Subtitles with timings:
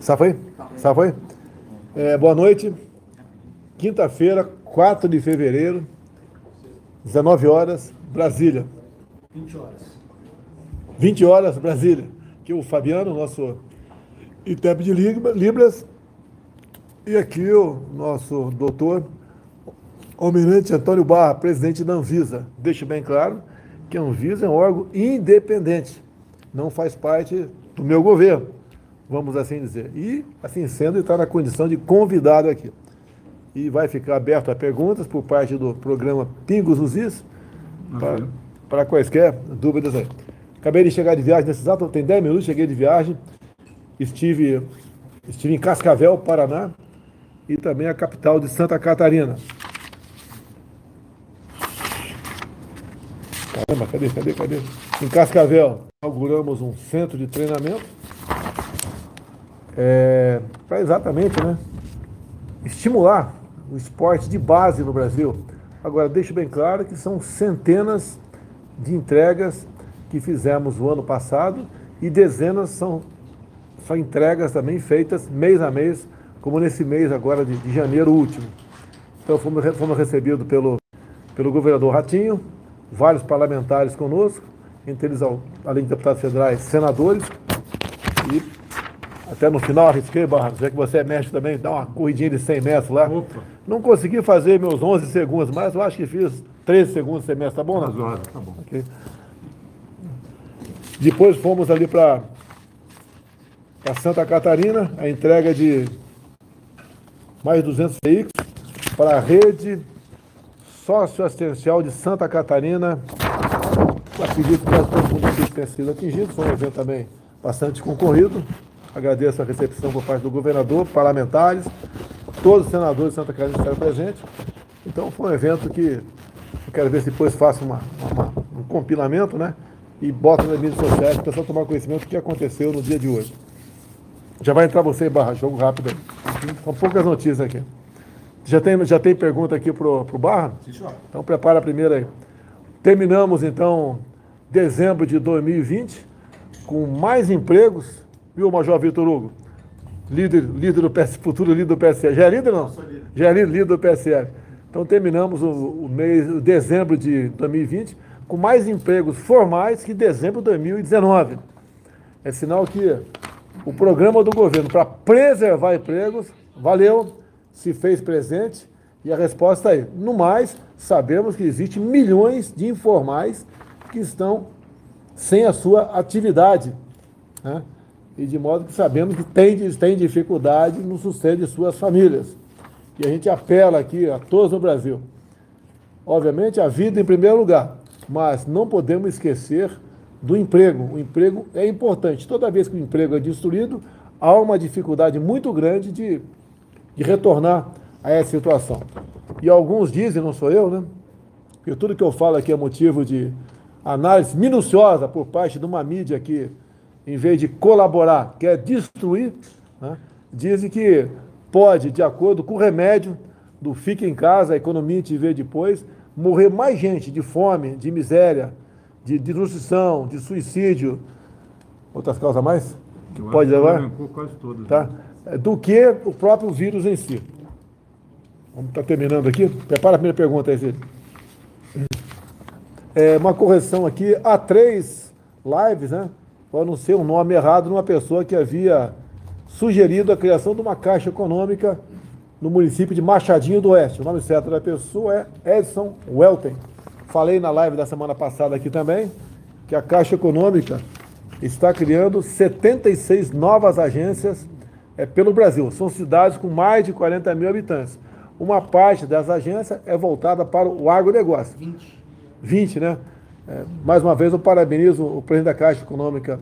[0.00, 0.36] Safoi?
[0.76, 1.14] Safoi?
[1.94, 2.72] É, boa noite.
[3.78, 5.86] Quinta-feira, 4 de fevereiro,
[7.04, 8.64] 19 horas, Brasília.
[9.34, 10.00] 20 horas.
[10.98, 12.08] 20 horas, Brasília.
[12.40, 13.56] Aqui o Fabiano, nosso
[14.46, 15.86] intérprete de Libras.
[17.06, 19.04] E aqui o nosso doutor
[20.16, 22.46] Almirante Antônio Barra, presidente da Anvisa.
[22.56, 23.42] Deixe bem claro
[23.90, 26.02] que a Anvisa é um órgão independente,
[26.54, 28.48] não faz parte do meu governo,
[29.08, 29.90] vamos assim dizer.
[29.94, 32.72] E, assim sendo, está na condição de convidado aqui.
[33.54, 37.24] E vai ficar aberto a perguntas por parte do programa Pingos nos Is,
[37.98, 38.26] para,
[38.68, 40.06] para quaisquer dúvidas aí.
[40.58, 43.18] Acabei de chegar de viagem nesse exato, tem 10 minutos, cheguei de viagem,
[43.98, 44.62] estive,
[45.28, 46.70] estive em Cascavel, Paraná,
[47.48, 49.36] e também a capital de Santa Catarina.
[53.52, 54.60] Caramba, cadê, cadê, cadê?
[55.02, 57.84] Em Cascavel, inauguramos um centro de treinamento
[59.76, 61.56] é, para exatamente né,
[62.64, 63.32] estimular
[63.70, 65.46] o esporte de base no Brasil.
[65.84, 68.18] Agora, deixo bem claro que são centenas
[68.76, 69.64] de entregas
[70.10, 71.68] que fizemos o ano passado
[72.00, 73.02] e dezenas são,
[73.86, 76.04] são entregas também feitas mês a mês,
[76.40, 78.48] como nesse mês agora de, de janeiro último.
[79.22, 80.78] Então fomos, fomos recebidos pelo,
[81.36, 82.40] pelo governador Ratinho,
[82.90, 84.51] vários parlamentares conosco,
[84.86, 85.20] entre eles,
[85.64, 87.24] além de deputados federais, senadores,
[88.32, 88.42] e
[89.30, 92.38] até no final arrisquei, Barra, já que você é mestre também, dá uma corridinha de
[92.38, 93.08] 100 metros lá.
[93.08, 93.40] Opa.
[93.66, 97.56] Não consegui fazer meus 11 segundos, mas eu acho que fiz 13 segundos de semestre,
[97.56, 98.18] tá bom, né?
[98.32, 98.54] Tá bom.
[98.66, 98.84] Okay.
[101.00, 102.22] Depois fomos ali para
[104.00, 105.86] Santa Catarina, a entrega de
[107.42, 108.32] mais 200 veículos
[108.96, 109.80] para a rede
[110.84, 113.00] socioassistencial de Santa Catarina.
[114.20, 116.32] Acredito que quase todo mundo tenha sido atingido.
[116.32, 117.06] Foi um evento também
[117.42, 118.42] bastante concorrido.
[118.94, 121.64] Agradeço a recepção por parte do governador, parlamentares,
[122.42, 124.22] todos os senadores de Santa Catarina estiveram presentes.
[124.86, 125.80] Então foi um evento que
[126.66, 129.54] eu quero ver se depois faço uma, uma, um compilamento, né?
[130.00, 132.98] E bota nas mídias sociais para o pessoal tomar conhecimento do que aconteceu no dia
[132.98, 133.32] de hoje.
[134.42, 135.96] Já vai entrar você em barra, jogo rápido aí.
[136.62, 137.62] São poucas notícias aqui.
[138.44, 140.52] Já tem, já tem pergunta aqui para o Barra?
[140.64, 140.92] Sim, senhor.
[141.08, 142.06] Então prepara a primeira aí.
[142.82, 144.00] Terminamos então
[144.50, 146.04] dezembro de 2020
[146.66, 148.04] com mais empregos,
[148.34, 149.32] viu, Major Vitor Hugo?
[150.10, 152.14] Líder, líder do PS, futuro líder do PSL.
[152.14, 152.68] Já é líder não?
[152.68, 153.02] líder.
[153.14, 154.28] Já é líder, líder do PSL.
[154.68, 160.40] Então terminamos o, o mês, o dezembro de 2020 com mais empregos formais que dezembro
[160.40, 161.38] de 2019.
[162.24, 162.98] É sinal que
[163.64, 166.26] o programa do governo para preservar empregos
[166.56, 167.12] valeu
[167.52, 168.66] se fez presente
[169.04, 173.46] e a resposta é: no mais, sabemos que existe milhões de informais
[173.90, 174.46] que estão
[175.14, 176.72] sem a sua atividade.
[177.42, 177.62] Né?
[178.16, 182.36] E de modo que sabemos que tem, tem dificuldade no sustento de suas famílias.
[182.98, 185.00] E a gente apela aqui a todos no Brasil.
[186.06, 189.70] Obviamente, a vida em primeiro lugar, mas não podemos esquecer
[190.20, 190.94] do emprego.
[190.94, 192.28] O emprego é importante.
[192.28, 193.80] Toda vez que o emprego é destruído,
[194.20, 196.20] há uma dificuldade muito grande de
[196.96, 197.70] de retornar
[198.02, 198.82] a essa situação.
[199.42, 200.84] E alguns dizem, não sou eu, né?
[201.64, 203.32] Que tudo que eu falo aqui é motivo de
[203.84, 206.50] análise minuciosa por parte de uma mídia que,
[207.06, 209.32] em vez de colaborar, quer destruir,
[209.80, 209.96] né?
[210.32, 211.08] dizem que
[211.50, 213.16] pode, de acordo com o remédio
[213.60, 215.86] do fique em casa, a economia te vê depois,
[216.16, 218.52] morrer mais gente de fome, de miséria,
[219.04, 221.00] de, de nutrição, de suicídio,
[221.94, 222.76] outras causas mais?
[223.14, 223.90] Que pode levar?
[224.12, 224.66] Quase todas.
[224.66, 224.88] Tá?
[225.24, 225.38] Né?
[225.38, 227.22] Do que o próprio vírus em si.
[228.54, 229.48] Vamos estar tá terminando aqui.
[229.48, 230.74] Prepara a primeira pergunta aí, Zé.
[232.94, 234.14] É uma correção aqui.
[234.22, 235.10] Há três
[235.44, 236.10] lives, né?
[236.50, 238.92] Para não ser um nome errado numa pessoa que havia
[239.46, 241.80] sugerido a criação de uma caixa econômica
[242.40, 244.02] no município de Machadinho do Oeste.
[244.02, 246.54] O nome certo da pessoa é Edson Welten.
[247.06, 249.10] Falei na live da semana passada aqui também
[249.66, 250.80] que a Caixa Econômica
[251.40, 254.46] está criando 76 novas agências
[254.98, 255.70] é, pelo Brasil.
[255.70, 257.98] São cidades com mais de 40 mil habitantes.
[258.42, 261.56] Uma parte das agências é voltada para o agronegócio.
[261.56, 262.02] 20.
[262.42, 262.98] 20, né?
[263.46, 266.40] É, mais uma vez eu parabenizo o presidente da Caixa Econômica,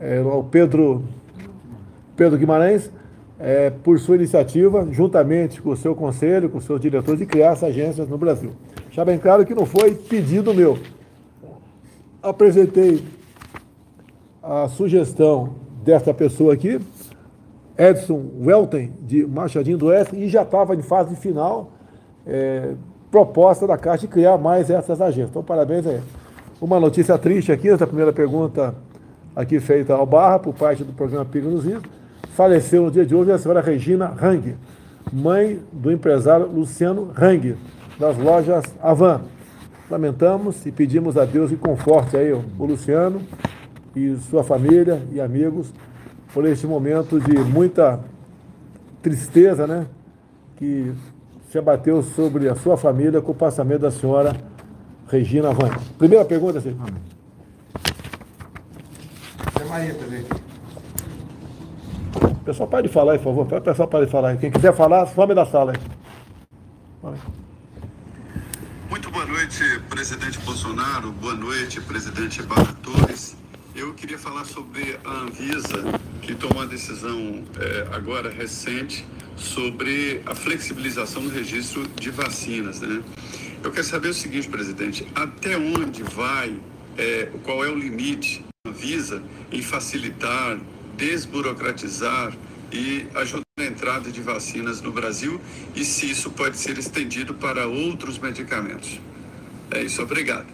[0.00, 1.04] é, o Pedro,
[2.16, 2.90] Pedro Guimarães,
[3.38, 7.52] é, por sua iniciativa, juntamente com o seu conselho, com os seus diretores, de criar
[7.52, 8.50] essas agências no Brasil.
[8.90, 10.76] Já bem claro que não foi pedido meu.
[12.20, 13.04] Apresentei
[14.42, 15.54] a sugestão
[15.84, 16.80] desta pessoa aqui,
[17.78, 21.72] Edson Welten, de Machadinho do Oeste, e já estava em fase final
[22.26, 22.74] é,
[23.10, 25.30] proposta da Caixa de criar mais essas agências.
[25.30, 26.00] Então, parabéns aí.
[26.60, 28.74] Uma notícia triste aqui, essa primeira pergunta
[29.34, 31.82] aqui feita ao Barra, por parte do programa Piga nos Rios.
[32.30, 34.56] Faleceu no dia de hoje a senhora Regina Rang,
[35.12, 37.56] mãe do empresário Luciano Rang,
[37.98, 39.22] das lojas Avan.
[39.90, 43.20] Lamentamos e pedimos a Deus que conforte aí o Luciano
[43.94, 45.72] e sua família e amigos
[46.36, 47.98] por este momento de muita
[49.00, 49.86] tristeza, né?
[50.54, 50.92] Que
[51.50, 54.36] se abateu sobre a sua família com o passamento da senhora
[55.08, 55.70] Regina Van.
[55.96, 56.76] Primeira pergunta, senhor.
[59.58, 60.26] É Maria também.
[62.44, 63.58] Pessoal, pare de falar aí, por favor.
[63.58, 64.36] O pessoal pare de falar aí.
[64.36, 67.16] Quem quiser falar, some da sala aí.
[68.90, 71.12] Muito boa noite, presidente Bolsonaro.
[71.12, 73.34] Boa noite, presidente Barra Torres.
[73.76, 75.82] Eu queria falar sobre a Anvisa,
[76.22, 79.06] que tomou uma decisão é, agora recente
[79.36, 83.02] sobre a flexibilização do registro de vacinas, né?
[83.62, 86.58] Eu quero saber o seguinte, presidente: até onde vai,
[86.96, 90.58] é, qual é o limite da Anvisa em facilitar,
[90.96, 92.32] desburocratizar
[92.72, 95.38] e ajudar a entrada de vacinas no Brasil
[95.74, 98.98] e se isso pode ser estendido para outros medicamentos?
[99.70, 100.46] É isso, obrigado.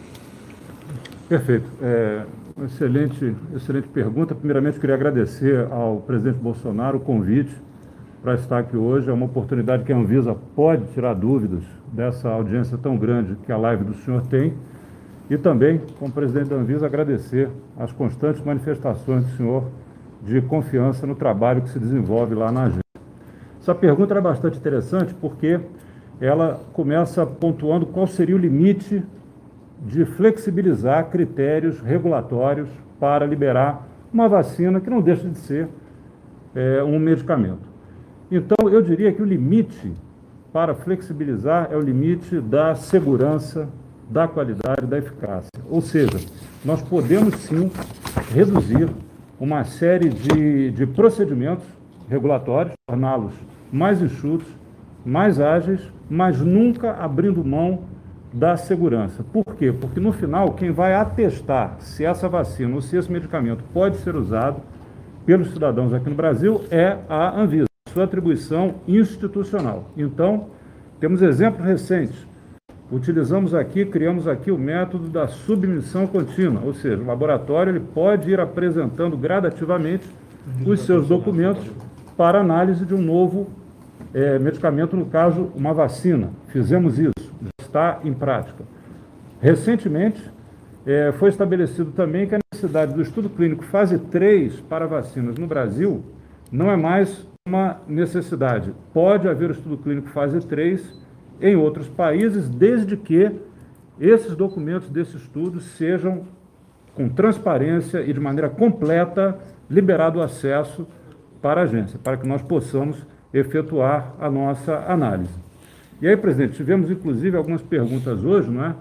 [1.29, 1.71] Perfeito.
[1.81, 2.27] É,
[2.65, 4.35] excelente, excelente pergunta.
[4.35, 7.55] Primeiramente, queria agradecer ao presidente Bolsonaro o convite
[8.23, 9.09] para estar aqui hoje.
[9.09, 11.63] É uma oportunidade que a Anvisa pode tirar dúvidas
[11.93, 14.55] dessa audiência tão grande que a live do senhor tem.
[15.31, 19.65] E também, como presidente da Anvisa, agradecer as constantes manifestações do senhor
[20.23, 22.83] de confiança no trabalho que se desenvolve lá na agência.
[23.61, 25.61] Essa pergunta é bastante interessante porque
[26.21, 29.03] ela começa pontuando qual seria o limite
[29.84, 32.69] de flexibilizar critérios regulatórios
[33.00, 35.69] para liberar uma vacina que não deixa de ser
[36.55, 37.73] é, um medicamento.
[38.31, 39.93] Então, eu diria que o limite
[40.52, 43.69] para flexibilizar é o limite da segurança,
[44.08, 45.50] da qualidade, da eficácia.
[45.69, 46.19] Ou seja,
[46.64, 47.70] nós podemos sim
[48.32, 48.88] reduzir
[49.40, 51.64] uma série de, de procedimentos
[52.08, 53.32] regulatórios, torná-los
[53.73, 54.46] mais enxutos,
[55.05, 57.81] mais ágeis, mas nunca abrindo mão
[58.32, 59.23] da segurança.
[59.23, 59.73] Por quê?
[59.73, 64.17] Porque no final, quem vai atestar se essa vacina ou se esse medicamento pode ser
[64.17, 64.61] usado
[65.26, 69.90] pelos cidadãos aqui no Brasil é a Anvisa sua atribuição institucional.
[69.96, 70.46] Então,
[70.99, 72.17] temos exemplos recentes.
[72.90, 78.31] Utilizamos aqui, criamos aqui o método da submissão contínua, ou seja, o laboratório ele pode
[78.31, 80.06] ir apresentando gradativamente
[80.67, 81.64] os seus documentos
[82.17, 83.49] para análise de um novo
[84.12, 86.31] é, medicamento, no caso, uma vacina.
[86.49, 87.12] Fizemos isso,
[87.73, 88.65] está em prática.
[89.41, 90.23] Recentemente,
[90.85, 95.47] é, foi estabelecido também que a necessidade do estudo clínico fase 3 para vacinas no
[95.47, 96.05] Brasil
[96.51, 98.75] não é mais uma necessidade.
[98.93, 101.01] Pode haver estudo clínico fase 3
[101.41, 103.33] em outros países, desde que
[103.99, 106.25] esses documentos desse estudo sejam
[106.95, 110.87] com transparência e de maneira completa liberado o acesso
[111.41, 115.42] para a agência, para que nós possamos efetuar a nossa análise.
[116.03, 118.75] E aí, presidente, tivemos inclusive algumas perguntas hoje, não é?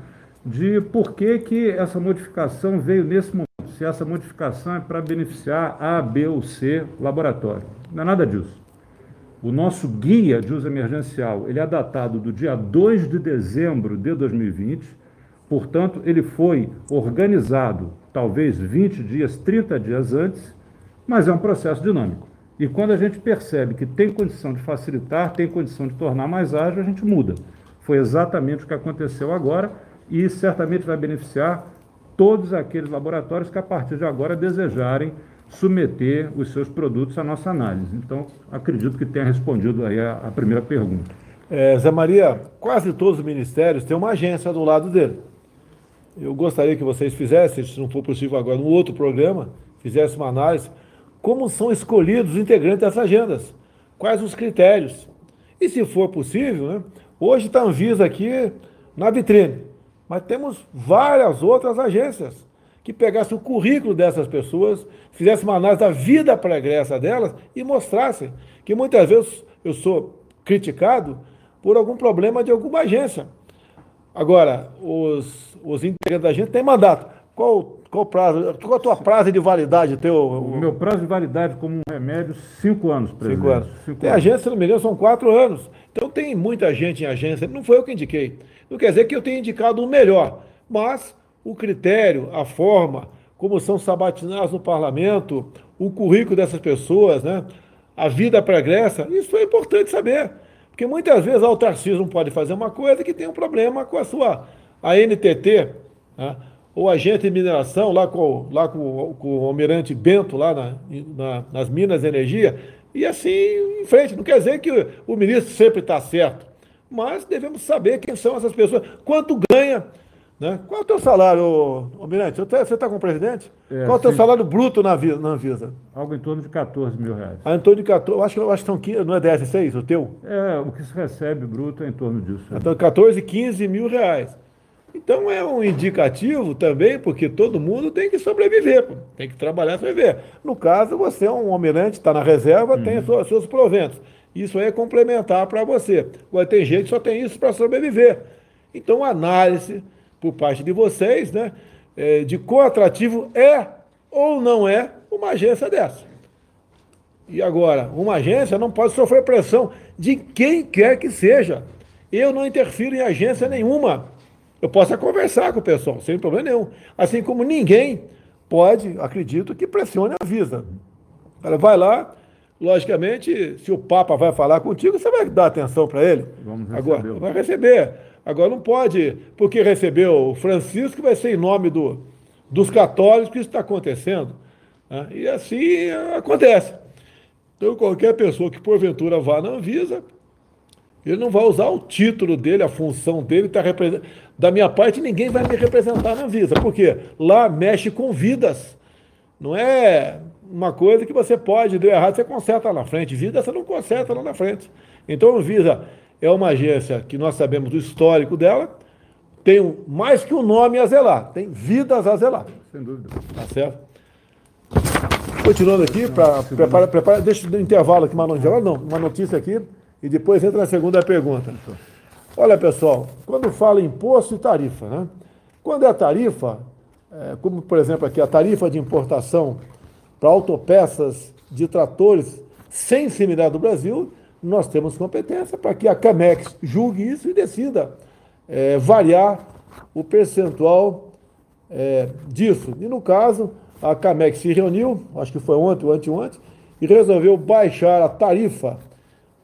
[0.44, 5.78] De por que, que essa modificação veio nesse momento, se essa modificação é para beneficiar
[5.80, 7.62] A, B ou C laboratório.
[7.92, 8.60] Não é nada disso.
[9.40, 14.16] O nosso guia de uso emergencial, ele é datado do dia 2 de dezembro de
[14.16, 14.84] 2020,
[15.48, 20.56] portanto, ele foi organizado talvez 20 dias, 30 dias antes,
[21.06, 22.31] mas é um processo dinâmico.
[22.62, 26.54] E quando a gente percebe que tem condição de facilitar, tem condição de tornar mais
[26.54, 27.34] ágil, a gente muda.
[27.80, 29.72] Foi exatamente o que aconteceu agora
[30.08, 31.66] e certamente vai beneficiar
[32.16, 35.12] todos aqueles laboratórios que a partir de agora desejarem
[35.50, 37.96] submeter os seus produtos à nossa análise.
[37.96, 41.10] Então, acredito que tenha respondido aí a, a primeira pergunta.
[41.50, 45.18] É, Zé Maria, quase todos os ministérios têm uma agência do lado dele.
[46.16, 49.50] Eu gostaria que vocês fizessem, se não for possível agora, num outro programa,
[49.80, 50.70] fizessem uma análise,
[51.22, 53.54] como são escolhidos os integrantes dessas agendas,
[53.98, 55.08] quais os critérios.
[55.60, 56.84] E se for possível, né,
[57.20, 58.52] hoje está Anvisa aqui
[58.96, 59.64] na vitrine,
[60.10, 62.46] mas temos várias outras agências
[62.84, 68.32] que pegasse o currículo dessas pessoas, fizesse uma análise da vida pregressa delas e mostrasse
[68.66, 71.20] que muitas vezes eu sou criticado
[71.62, 73.28] por algum problema de alguma agência.
[74.14, 77.08] Agora, os, os integrantes da agência têm mandato.
[77.36, 78.58] Qual, qual prazo?
[78.62, 79.98] Qual a tua prazo de validade?
[79.98, 83.42] Teu, o meu prazo de validade como um remédio, cinco anos, presidente.
[83.42, 83.68] Cinco anos.
[83.86, 84.26] Cinco tem anos.
[84.26, 85.70] agência, se não me engano, são quatro anos.
[85.92, 87.50] Então tem muita gente em agência.
[87.50, 88.40] Não foi eu que indiquei.
[88.70, 93.60] Não quer dizer que eu tenha indicado o melhor, mas o critério, a forma, como
[93.60, 97.44] são sabatinados no parlamento, o currículo dessas pessoas, né?
[97.98, 100.32] a vida pregressa, isso é importante saber.
[100.70, 104.06] Porque muitas vezes o Tarcísio pode fazer uma coisa que tem um problema com a
[104.06, 104.48] sua
[104.82, 105.70] a NTT,
[106.18, 106.38] né?
[106.74, 110.76] O agente de mineração lá com, lá com, com o almirante Bento, lá na,
[111.16, 112.56] na, nas Minas de Energia,
[112.94, 113.30] e assim
[113.82, 114.16] em frente.
[114.16, 116.46] Não quer dizer que o, ministro sempre está certo,
[116.90, 119.86] mas devemos saber quem são essas pessoas, quanto ganha.
[120.40, 120.60] Né?
[120.68, 122.40] Qual é o teu salário, Almirante?
[122.40, 123.52] Você está com o presidente?
[123.70, 124.18] É, Qual é o teu sim.
[124.18, 125.72] salário bruto na, na Anvisa?
[125.94, 127.38] Algo em torno de 14 mil reais.
[127.46, 129.76] Ah, em torno de 14, eu acho, acho que são 15, não é 10, 6
[129.76, 130.16] o teu?
[130.24, 132.44] É, o que se recebe bruto é em torno disso.
[132.52, 134.36] Então, 14, 15 mil reais.
[134.94, 139.80] Então é um indicativo também, porque todo mundo tem que sobreviver, tem que trabalhar e
[139.80, 140.18] sobreviver.
[140.44, 142.84] No caso, você é um almirante, está na reserva, uhum.
[142.84, 144.00] tem seus, seus proventos.
[144.36, 146.08] Isso aí é complementar para você.
[146.30, 148.20] Agora, tem gente que só tem isso para sobreviver.
[148.74, 149.84] Então, análise
[150.20, 151.52] por parte de vocês, né,
[151.96, 153.66] é, de quão atrativo é
[154.10, 156.06] ou não é uma agência dessa.
[157.28, 161.64] E agora, uma agência não pode sofrer pressão de quem quer que seja.
[162.12, 164.11] Eu não interfiro em agência nenhuma.
[164.62, 166.68] Eu posso conversar com o pessoal, sem problema nenhum.
[166.98, 168.04] Assim como ninguém
[168.48, 170.64] pode, acredito, que pressione a Visa.
[171.44, 172.14] Ela vai lá,
[172.60, 176.26] logicamente, se o Papa vai falar contigo, você vai dar atenção para ele.
[176.46, 177.92] Vamos Agora, vai receber.
[178.24, 182.06] Agora não pode, porque recebeu o Francisco, vai ser em nome do,
[182.50, 184.36] dos católicos que isso está acontecendo.
[184.88, 185.08] Né?
[185.12, 186.74] E assim acontece.
[187.58, 190.04] Então, qualquer pessoa que porventura vá na Anvisa,
[191.06, 194.04] ele não vai usar o título dele, a função dele, tá represent...
[194.38, 196.56] da minha parte, ninguém vai me representar na Visa.
[196.56, 198.78] porque Lá mexe com vidas.
[199.40, 203.16] Não é uma coisa que você pode, deu errado, você conserta lá na frente.
[203.16, 204.70] Vida você não conserta lá na frente.
[205.08, 205.86] Então, a Visa
[206.22, 208.78] é uma agência que nós sabemos do histórico dela,
[209.44, 212.46] tem mais que um nome a zelar, tem vidas a zelar.
[212.72, 213.10] Sem dúvida.
[213.34, 213.80] Tá certo?
[215.44, 219.60] Continuando aqui, para prepara, prepara, deixa o intervalo aqui, uma, não, uma notícia aqui
[220.02, 221.54] e depois entra na segunda pergunta.
[222.36, 225.08] Olha, pessoal, quando fala imposto e tarifa, né?
[225.64, 226.60] Quando é a tarifa,
[227.12, 229.58] é, como por exemplo aqui a tarifa de importação
[230.20, 236.56] para autopeças de tratores sem similar do Brasil, nós temos competência para que a CAMEX
[236.64, 237.92] julgue isso e decida
[238.48, 239.46] é, variar
[239.94, 241.10] o percentual
[241.70, 242.74] é, disso.
[242.80, 246.40] E no caso, a CAMEX se reuniu, acho que foi ontem ou anteontem,
[246.80, 248.80] e resolveu baixar a tarifa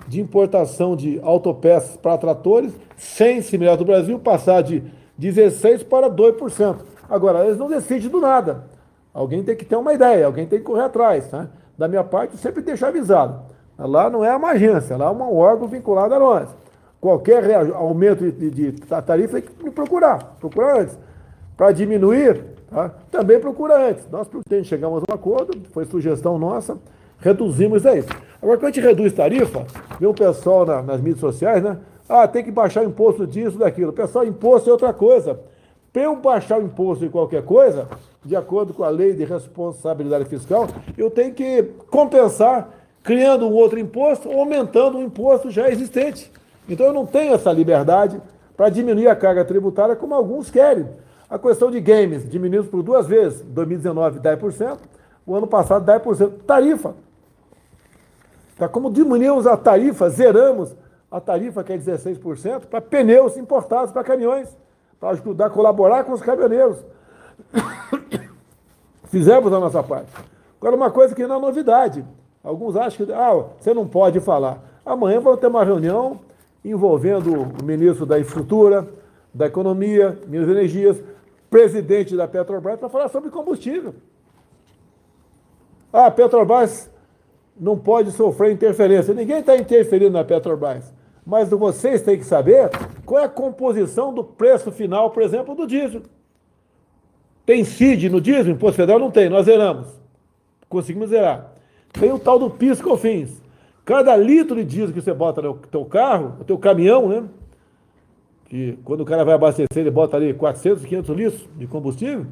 [0.08, 4.84] de importação de autopeças para tratores, sem similar do Brasil, passar de
[5.20, 6.78] 16% para 2%.
[7.10, 8.66] Agora, eles não decidem do nada.
[9.14, 11.32] Alguém tem que ter uma ideia, alguém tem que correr atrás.
[11.32, 11.48] Né?
[11.78, 13.42] Da minha parte, sempre deixar avisado.
[13.78, 16.50] Lá não é uma agência, lá é um órgão vinculado a nós.
[17.00, 20.98] Qualquer aumento de, de, de tarifa tem que procurar, procurar antes.
[21.56, 22.92] Para diminuir, tá?
[23.12, 24.08] também procura antes.
[24.10, 24.28] Nós
[24.64, 26.78] chegamos a um acordo, foi sugestão nossa,
[27.20, 28.10] reduzimos isso.
[28.42, 29.66] Agora, quando a gente reduz tarifa,
[30.00, 31.78] vê o pessoal na, nas mídias sociais, né?
[32.08, 33.92] Ah, tem que baixar o imposto disso, daquilo.
[33.92, 35.40] Pessoal, imposto é outra coisa.
[35.92, 37.88] Para eu baixar o imposto de qualquer coisa,
[38.24, 40.68] de acordo com a lei de responsabilidade fiscal,
[40.98, 42.70] eu tenho que compensar
[43.04, 46.32] criando um outro imposto ou aumentando um imposto já existente.
[46.70, 48.22] Então eu não tenho essa liberdade
[48.56, 50.88] para diminuir a carga tributária como alguns querem.
[51.30, 54.78] A questão de games, diminuímos por duas vezes, 2019 10%,
[55.26, 56.32] o ano passado 10%.
[56.46, 56.96] Tarifa,
[58.58, 58.68] Tá?
[58.68, 60.76] Como diminuímos a tarifa, zeramos
[61.10, 64.50] a tarifa, que é 16%, para pneus importados para caminhões,
[65.00, 66.78] para ajudar, colaborar com os caminhoneiros.
[69.06, 70.12] Fizemos a nossa parte.
[70.60, 72.04] Agora, uma coisa que não é novidade.
[72.44, 74.60] Alguns acham que ah, você não pode falar.
[74.86, 76.20] Amanhã vamos ter uma reunião
[76.64, 78.88] envolvendo o ministro da Infraestrutura,
[79.34, 80.98] da Economia, Minas Energias,
[81.50, 83.94] presidente da Petrobras, para falar sobre combustível.
[85.94, 86.90] Ah, Petrobras
[87.60, 89.14] não pode sofrer interferência.
[89.14, 90.94] Ninguém está interferindo na Petrobras.
[91.26, 92.70] Mas vocês têm que saber
[93.06, 96.04] qual é a composição do preço final, por exemplo, do diesel.
[97.46, 98.54] Tem CID no diesel?
[98.54, 99.88] Imposto Federal não tem, nós zeramos.
[100.70, 101.54] Conseguimos zerar.
[101.92, 103.42] Tem o tal do PIS/COFINS.
[103.84, 107.24] Cada litro de diesel que você bota no teu carro, no teu caminhão, né?
[108.46, 112.26] Que quando o cara vai abastecer, ele bota ali 400, 500 litros de combustível.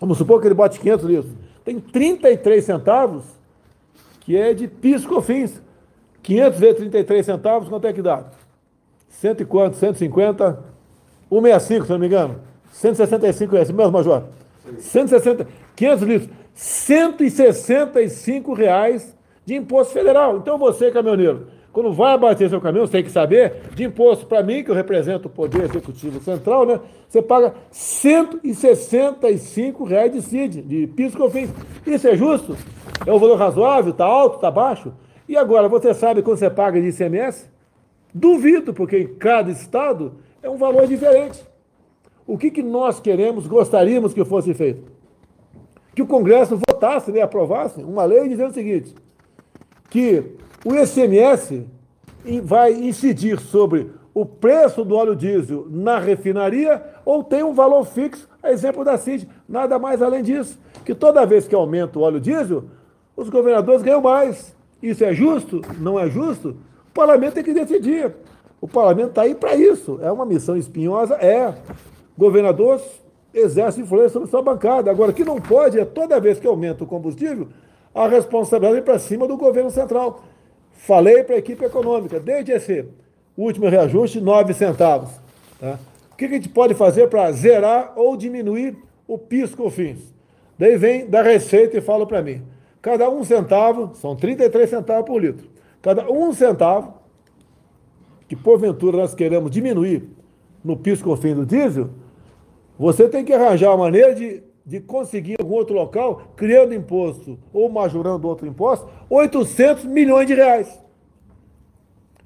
[0.00, 1.32] Vamos supor que ele bote 500 litros.
[1.64, 3.35] Tem 33 centavos
[4.26, 5.62] que é de PIS/COFINS.
[6.20, 8.24] 500 vezes 33 centavos, quanto é que dá?
[9.08, 9.76] Cento e quanto?
[9.76, 10.58] 150?
[11.30, 12.40] 165, se não me engano.
[12.72, 14.24] 165 reais, mesmo, Major?
[14.80, 16.30] 160, 500 litros.
[16.54, 20.38] 165 reais de imposto federal.
[20.38, 24.42] Então você, caminhoneiro, quando vai abater seu caminhão, você tem que saber de imposto para
[24.42, 26.80] mim, que eu represento o Poder Executivo Central, né?
[27.06, 31.50] Você paga 165 reais de CID, de PIS/COFINS.
[31.86, 32.56] Isso é justo?
[33.04, 33.90] É um valor razoável?
[33.90, 34.36] Está alto?
[34.36, 34.90] Está baixo?
[35.28, 37.50] E agora, você sabe quando você paga de ICMS?
[38.14, 41.44] Duvido, porque em cada estado é um valor diferente.
[42.26, 44.90] O que, que nós queremos, gostaríamos que fosse feito?
[45.94, 48.94] Que o Congresso votasse, né, aprovasse uma lei dizendo o seguinte:
[49.90, 51.64] que o ICMS
[52.42, 58.28] vai incidir sobre o preço do óleo diesel na refinaria ou tem um valor fixo,
[58.42, 60.58] a exemplo da CID, nada mais além disso.
[60.84, 62.64] Que toda vez que aumenta o óleo diesel,
[63.16, 64.56] os governadores ganham mais.
[64.82, 65.60] Isso é justo?
[65.78, 66.56] Não é justo?
[66.88, 68.12] O parlamento tem que decidir.
[68.60, 70.00] O parlamento está aí para isso.
[70.02, 71.14] É uma missão espinhosa?
[71.14, 71.54] É.
[72.18, 72.80] Governador
[73.32, 74.90] exerce influência sobre sua bancada.
[74.90, 77.46] Agora, o que não pode é toda vez que aumenta o combustível,
[77.94, 80.24] a responsabilidade é para cima do governo central.
[80.76, 82.86] Falei para a equipe econômica, desde esse
[83.36, 85.10] último reajuste, 9 centavos.
[85.58, 85.78] Tá?
[86.12, 90.14] O que a gente pode fazer para zerar ou diminuir o PIS/COFINS?
[90.58, 92.42] Daí vem da Receita e fala para mim,
[92.80, 95.46] cada um centavo, são 33 centavos por litro,
[95.82, 96.94] cada um centavo
[98.26, 100.08] que porventura nós queremos diminuir
[100.64, 101.90] no PIS/COFINS do diesel,
[102.78, 107.68] você tem que arranjar uma maneira de, de conseguir algum outro local, criando imposto ou
[107.68, 110.84] majorando outro imposto, 800 milhões de reais.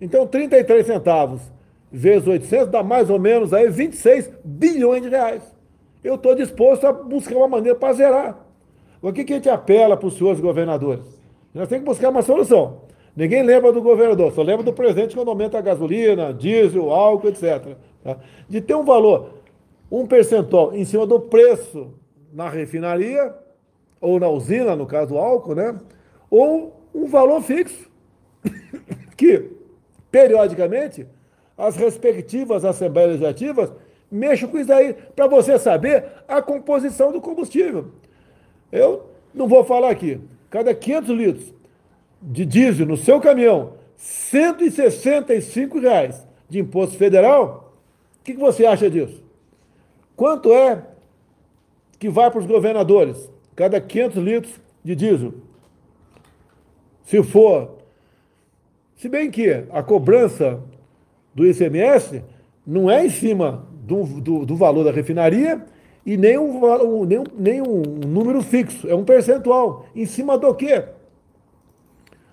[0.00, 1.42] Então, 33 centavos
[1.92, 5.42] vezes 800 dá mais ou menos aí 26 bilhões de reais.
[6.02, 8.46] Eu estou disposto a buscar uma maneira para zerar.
[9.02, 11.04] O que, que a gente apela para os senhores governadores?
[11.52, 12.82] Nós temos que buscar uma solução.
[13.14, 17.76] Ninguém lembra do governador, só lembra do presidente quando aumenta a gasolina, diesel, álcool, etc.
[18.02, 18.16] Tá?
[18.48, 19.30] De ter um valor,
[19.90, 21.92] um percentual em cima do preço
[22.32, 23.34] na refinaria,
[24.00, 25.78] ou na usina, no caso do álcool, né?
[26.30, 27.90] Ou um valor fixo,
[29.16, 29.50] que
[30.10, 31.06] periodicamente,
[31.56, 33.72] as respectivas assembleias legislativas
[34.10, 37.92] mexam com isso aí, para você saber a composição do combustível.
[38.72, 40.20] Eu não vou falar aqui.
[40.48, 41.54] Cada 500 litros
[42.20, 47.74] de diesel no seu caminhão, 165 reais de imposto federal,
[48.20, 49.22] o que, que você acha disso?
[50.16, 50.82] Quanto é
[52.00, 53.30] que vai para os governadores?
[53.54, 55.34] Cada 500 litros de diesel.
[57.04, 57.78] Se for
[58.96, 60.60] se bem que a cobrança
[61.34, 62.22] do ICMS
[62.66, 65.64] não é em cima do, do, do valor da refinaria
[66.04, 69.86] e nem um, nem, um, nem um número fixo, é um percentual.
[69.96, 70.84] Em cima do quê?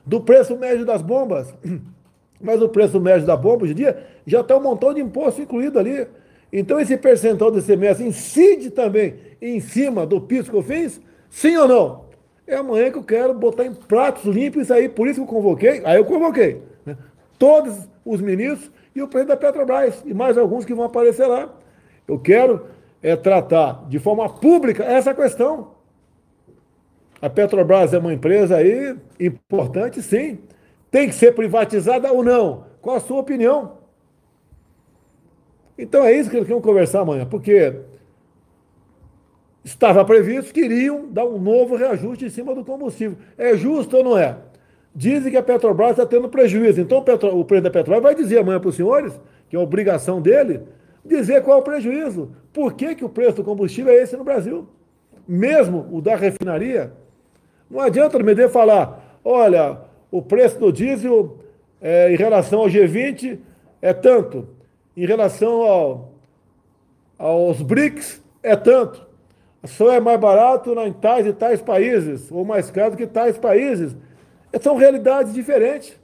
[0.05, 1.53] Do preço médio das bombas.
[2.41, 5.41] Mas o preço médio da bomba hoje em dia já está um montão de imposto
[5.41, 6.05] incluído ali.
[6.51, 11.01] Então esse percentual do ICMS incide também em cima do PIS fiz?
[11.29, 12.07] Sim ou não?
[12.45, 15.81] É amanhã que eu quero botar em pratos limpos aí, por isso que eu convoquei.
[15.83, 16.97] Aí eu convoquei né?
[17.37, 21.53] todos os ministros e o presidente da Petrobras e mais alguns que vão aparecer lá.
[22.07, 22.65] Eu quero
[23.03, 25.75] é, tratar de forma pública essa questão.
[27.21, 30.39] A Petrobras é uma empresa aí importante, sim.
[30.89, 32.65] Tem que ser privatizada ou não?
[32.81, 33.76] Qual a sua opinião?
[35.77, 37.75] Então é isso que eles querem conversar amanhã, porque
[39.63, 43.17] estava previsto que iriam dar um novo reajuste em cima do combustível.
[43.37, 44.37] É justo ou não é?
[44.95, 46.81] Dizem que a Petrobras está tendo prejuízo.
[46.81, 49.59] Então o, Petro, o presidente da Petrobras vai dizer amanhã para os senhores, que é
[49.59, 50.61] obrigação dele,
[51.05, 52.31] dizer qual é o prejuízo.
[52.51, 54.67] Por que, que o preço do combustível é esse no Brasil?
[55.27, 56.93] Mesmo o da refinaria.
[57.69, 59.77] Não adianta o MD falar, olha,
[60.09, 61.37] o preço do diesel
[61.81, 63.37] é, em relação ao G20
[63.81, 64.47] é tanto,
[64.97, 66.11] em relação ao,
[67.17, 69.07] aos BRICS é tanto
[69.67, 73.95] só é mais barato em tais e tais países, ou mais caro que tais países.
[74.61, 75.97] São realidades diferentes.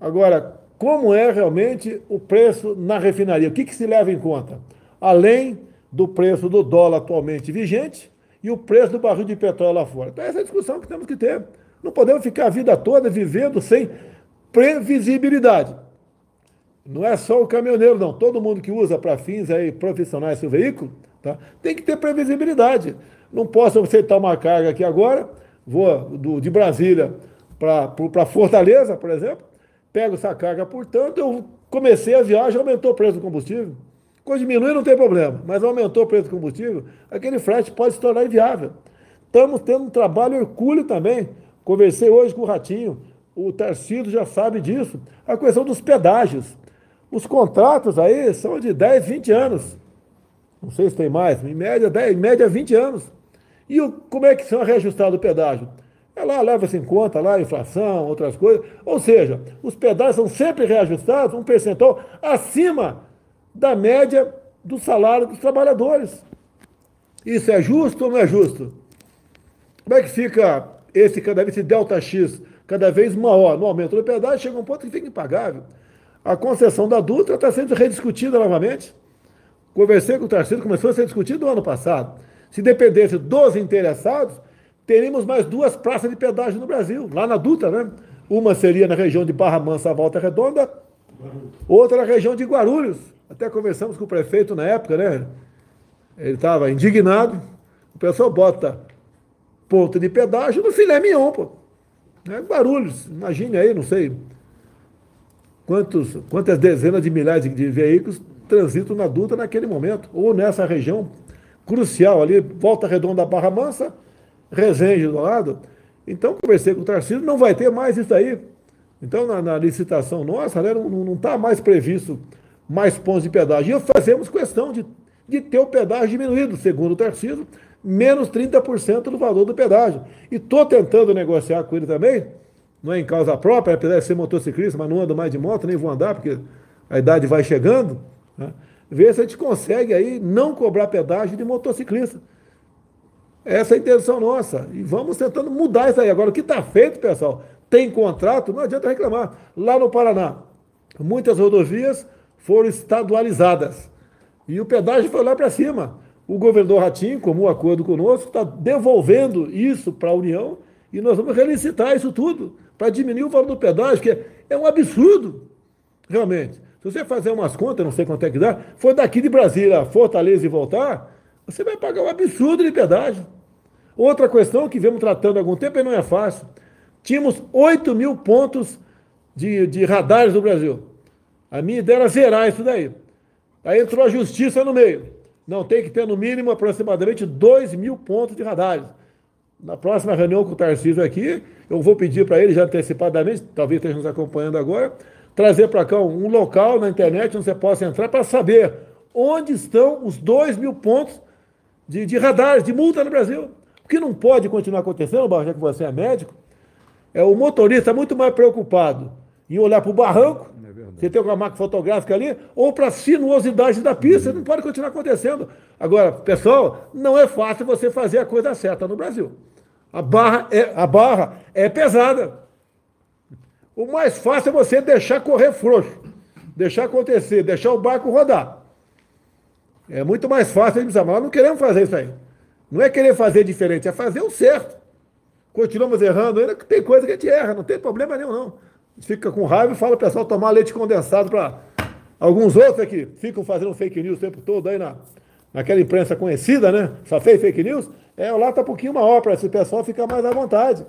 [0.00, 3.48] Agora, como é realmente o preço na refinaria?
[3.48, 4.58] O que, que se leva em conta?
[5.00, 5.60] Além
[5.92, 8.10] do preço do dólar atualmente vigente
[8.42, 10.10] e o preço do barril de petróleo lá fora.
[10.10, 11.44] Então, essa é a discussão que temos que ter.
[11.82, 13.90] Não podemos ficar a vida toda vivendo sem
[14.52, 15.74] previsibilidade.
[16.90, 18.12] Não é só o caminhoneiro, não.
[18.12, 20.90] Todo mundo que usa para fins aí profissionais seu veículo
[21.22, 21.36] Tá?
[21.60, 22.96] Tem que ter previsibilidade.
[23.32, 25.28] Não posso aceitar uma carga aqui agora,
[25.66, 27.14] vou do, de Brasília
[27.58, 29.44] para Fortaleza, por exemplo,
[29.92, 33.74] pego essa carga, portanto, eu comecei a viagem, aumentou o preço do combustível.
[34.24, 38.00] Quando diminui, não tem problema, mas aumentou o preço do combustível, aquele frete pode se
[38.00, 38.72] tornar inviável.
[39.26, 41.28] Estamos tendo um trabalho hercúleo também.
[41.64, 43.02] Conversei hoje com o Ratinho,
[43.34, 45.00] o Tarcísio já sabe disso.
[45.26, 46.56] A questão dos pedágios.
[47.10, 49.76] Os contratos aí são de 10, 20 anos.
[50.62, 53.04] Não sei se tem mais, em média, 10, em média 20 anos.
[53.68, 55.68] E o, como é que são reajustados o pedágio?
[56.16, 58.64] É lá, leva-se em conta lá, inflação, outras coisas.
[58.84, 63.04] Ou seja, os pedágios são sempre reajustados, um percentual acima
[63.54, 66.22] da média do salário dos trabalhadores.
[67.24, 68.72] Isso é justo ou não é justo?
[69.84, 73.96] Como é que fica esse cada vez esse delta X cada vez maior no aumento
[73.96, 75.62] do pedágio, chega um ponto que fica impagável.
[76.24, 78.94] A concessão da Dutra está sendo rediscutida novamente
[79.78, 82.20] Conversei com o Tarcísio, começou a ser discutido no ano passado.
[82.50, 84.34] Se dependesse dos interessados,
[84.84, 87.88] teríamos mais duas praças de pedágio no Brasil, lá na Dutra, né?
[88.28, 90.68] Uma seria na região de Barra Mansa, Volta Redonda,
[91.68, 92.98] outra na região de Guarulhos.
[93.30, 95.28] Até conversamos com o prefeito na época, né?
[96.18, 97.40] Ele estava indignado.
[97.94, 98.80] O pessoal bota
[99.68, 101.52] ponto de pedágio no filé mignon, pô.
[102.28, 104.12] É Guarulhos, imagine aí, não sei
[105.68, 110.64] quantos, quantas dezenas de milhares de, de veículos transitam na Dutra naquele momento, ou nessa
[110.64, 111.10] região
[111.66, 113.92] crucial ali, Volta Redonda, Barra Mansa,
[114.50, 115.58] Resende do lado.
[116.06, 118.38] Então, conversei com o Tarcísio, não vai ter mais isso aí.
[119.02, 122.18] Então, na, na licitação nossa, né, não está mais previsto
[122.66, 123.76] mais pontos de pedágio.
[123.76, 124.86] E fazemos questão de,
[125.28, 127.46] de ter o pedágio diminuído, segundo o Tarcísio,
[127.84, 130.02] menos 30% do valor do pedágio.
[130.30, 132.26] E estou tentando negociar com ele também,
[132.82, 135.66] não é em causa própria, apesar de ser motociclista, mas não ando mais de moto,
[135.66, 136.38] nem vou andar, porque
[136.88, 138.00] a idade vai chegando,
[138.36, 138.52] né?
[138.90, 142.20] ver se a gente consegue aí não cobrar pedágio de motociclista.
[143.44, 144.68] Essa é a intenção nossa.
[144.72, 146.10] E vamos tentando mudar isso aí.
[146.10, 149.32] Agora, o que está feito, pessoal, tem contrato, não adianta reclamar.
[149.56, 150.36] Lá no Paraná,
[150.98, 153.90] muitas rodovias foram estadualizadas.
[154.46, 155.98] E o pedágio foi lá para cima.
[156.26, 160.58] O governador Ratinho, como um acordo conosco, está devolvendo isso para a União
[160.92, 164.16] e nós vamos relicitar isso tudo para diminuir o valor do pedágio, que
[164.48, 165.50] é um absurdo,
[166.08, 166.54] realmente.
[166.80, 169.80] Se você fazer umas contas, não sei quanto é que dá, for daqui de Brasília
[169.80, 171.12] a Fortaleza e voltar,
[171.44, 173.26] você vai pagar um absurdo de pedágio.
[173.96, 176.46] Outra questão que vemos tratando há algum tempo e não é fácil.
[177.02, 178.78] Tínhamos 8 mil pontos
[179.34, 180.84] de, de radares no Brasil.
[181.50, 182.92] A minha ideia era zerar isso daí.
[183.64, 185.12] Aí entrou a justiça no meio.
[185.46, 188.84] Não, tem que ter no mínimo aproximadamente 2 mil pontos de radares.
[189.60, 193.78] Na próxima reunião com o Tarcísio aqui, eu vou pedir para ele já antecipadamente, talvez
[193.78, 194.92] esteja nos acompanhando agora,
[195.34, 198.72] trazer para cá um local na internet onde você possa entrar para saber
[199.12, 201.20] onde estão os 2 mil pontos
[201.88, 203.50] de, de radares, de multa no Brasil.
[203.84, 206.34] O que não pode continuar acontecendo, já que você é médico,
[207.12, 209.10] é o motorista muito mais preocupado
[209.50, 212.90] em olhar para o barranco, é você tem uma máquina fotográfica ali, ou para a
[212.92, 215.48] sinuosidade da pista, não pode continuar acontecendo.
[215.80, 219.32] Agora, pessoal, não é fácil você fazer a coisa certa no Brasil.
[219.92, 222.40] A barra é, a barra é pesada.
[223.74, 225.98] O mais fácil é você deixar correr frouxo,
[226.56, 228.58] deixar acontecer, deixar o barco rodar.
[229.88, 232.10] É muito mais fácil, mas nós não queremos fazer isso aí.
[232.70, 234.76] Não é querer fazer diferente, é fazer o certo.
[235.52, 238.46] Continuamos errando ainda, tem coisa que a gente erra, não tem problema nenhum, não.
[238.46, 241.58] A gente fica com raiva e fala o pessoal tomar leite condensado para
[242.20, 244.96] alguns outros aqui ficam fazendo fake news o tempo todo aí na,
[245.52, 246.92] naquela imprensa conhecida, né?
[247.06, 247.88] Só fez fake news.
[248.18, 250.84] É, lá está um pouquinho maior para esse pessoal ficar mais à vontade.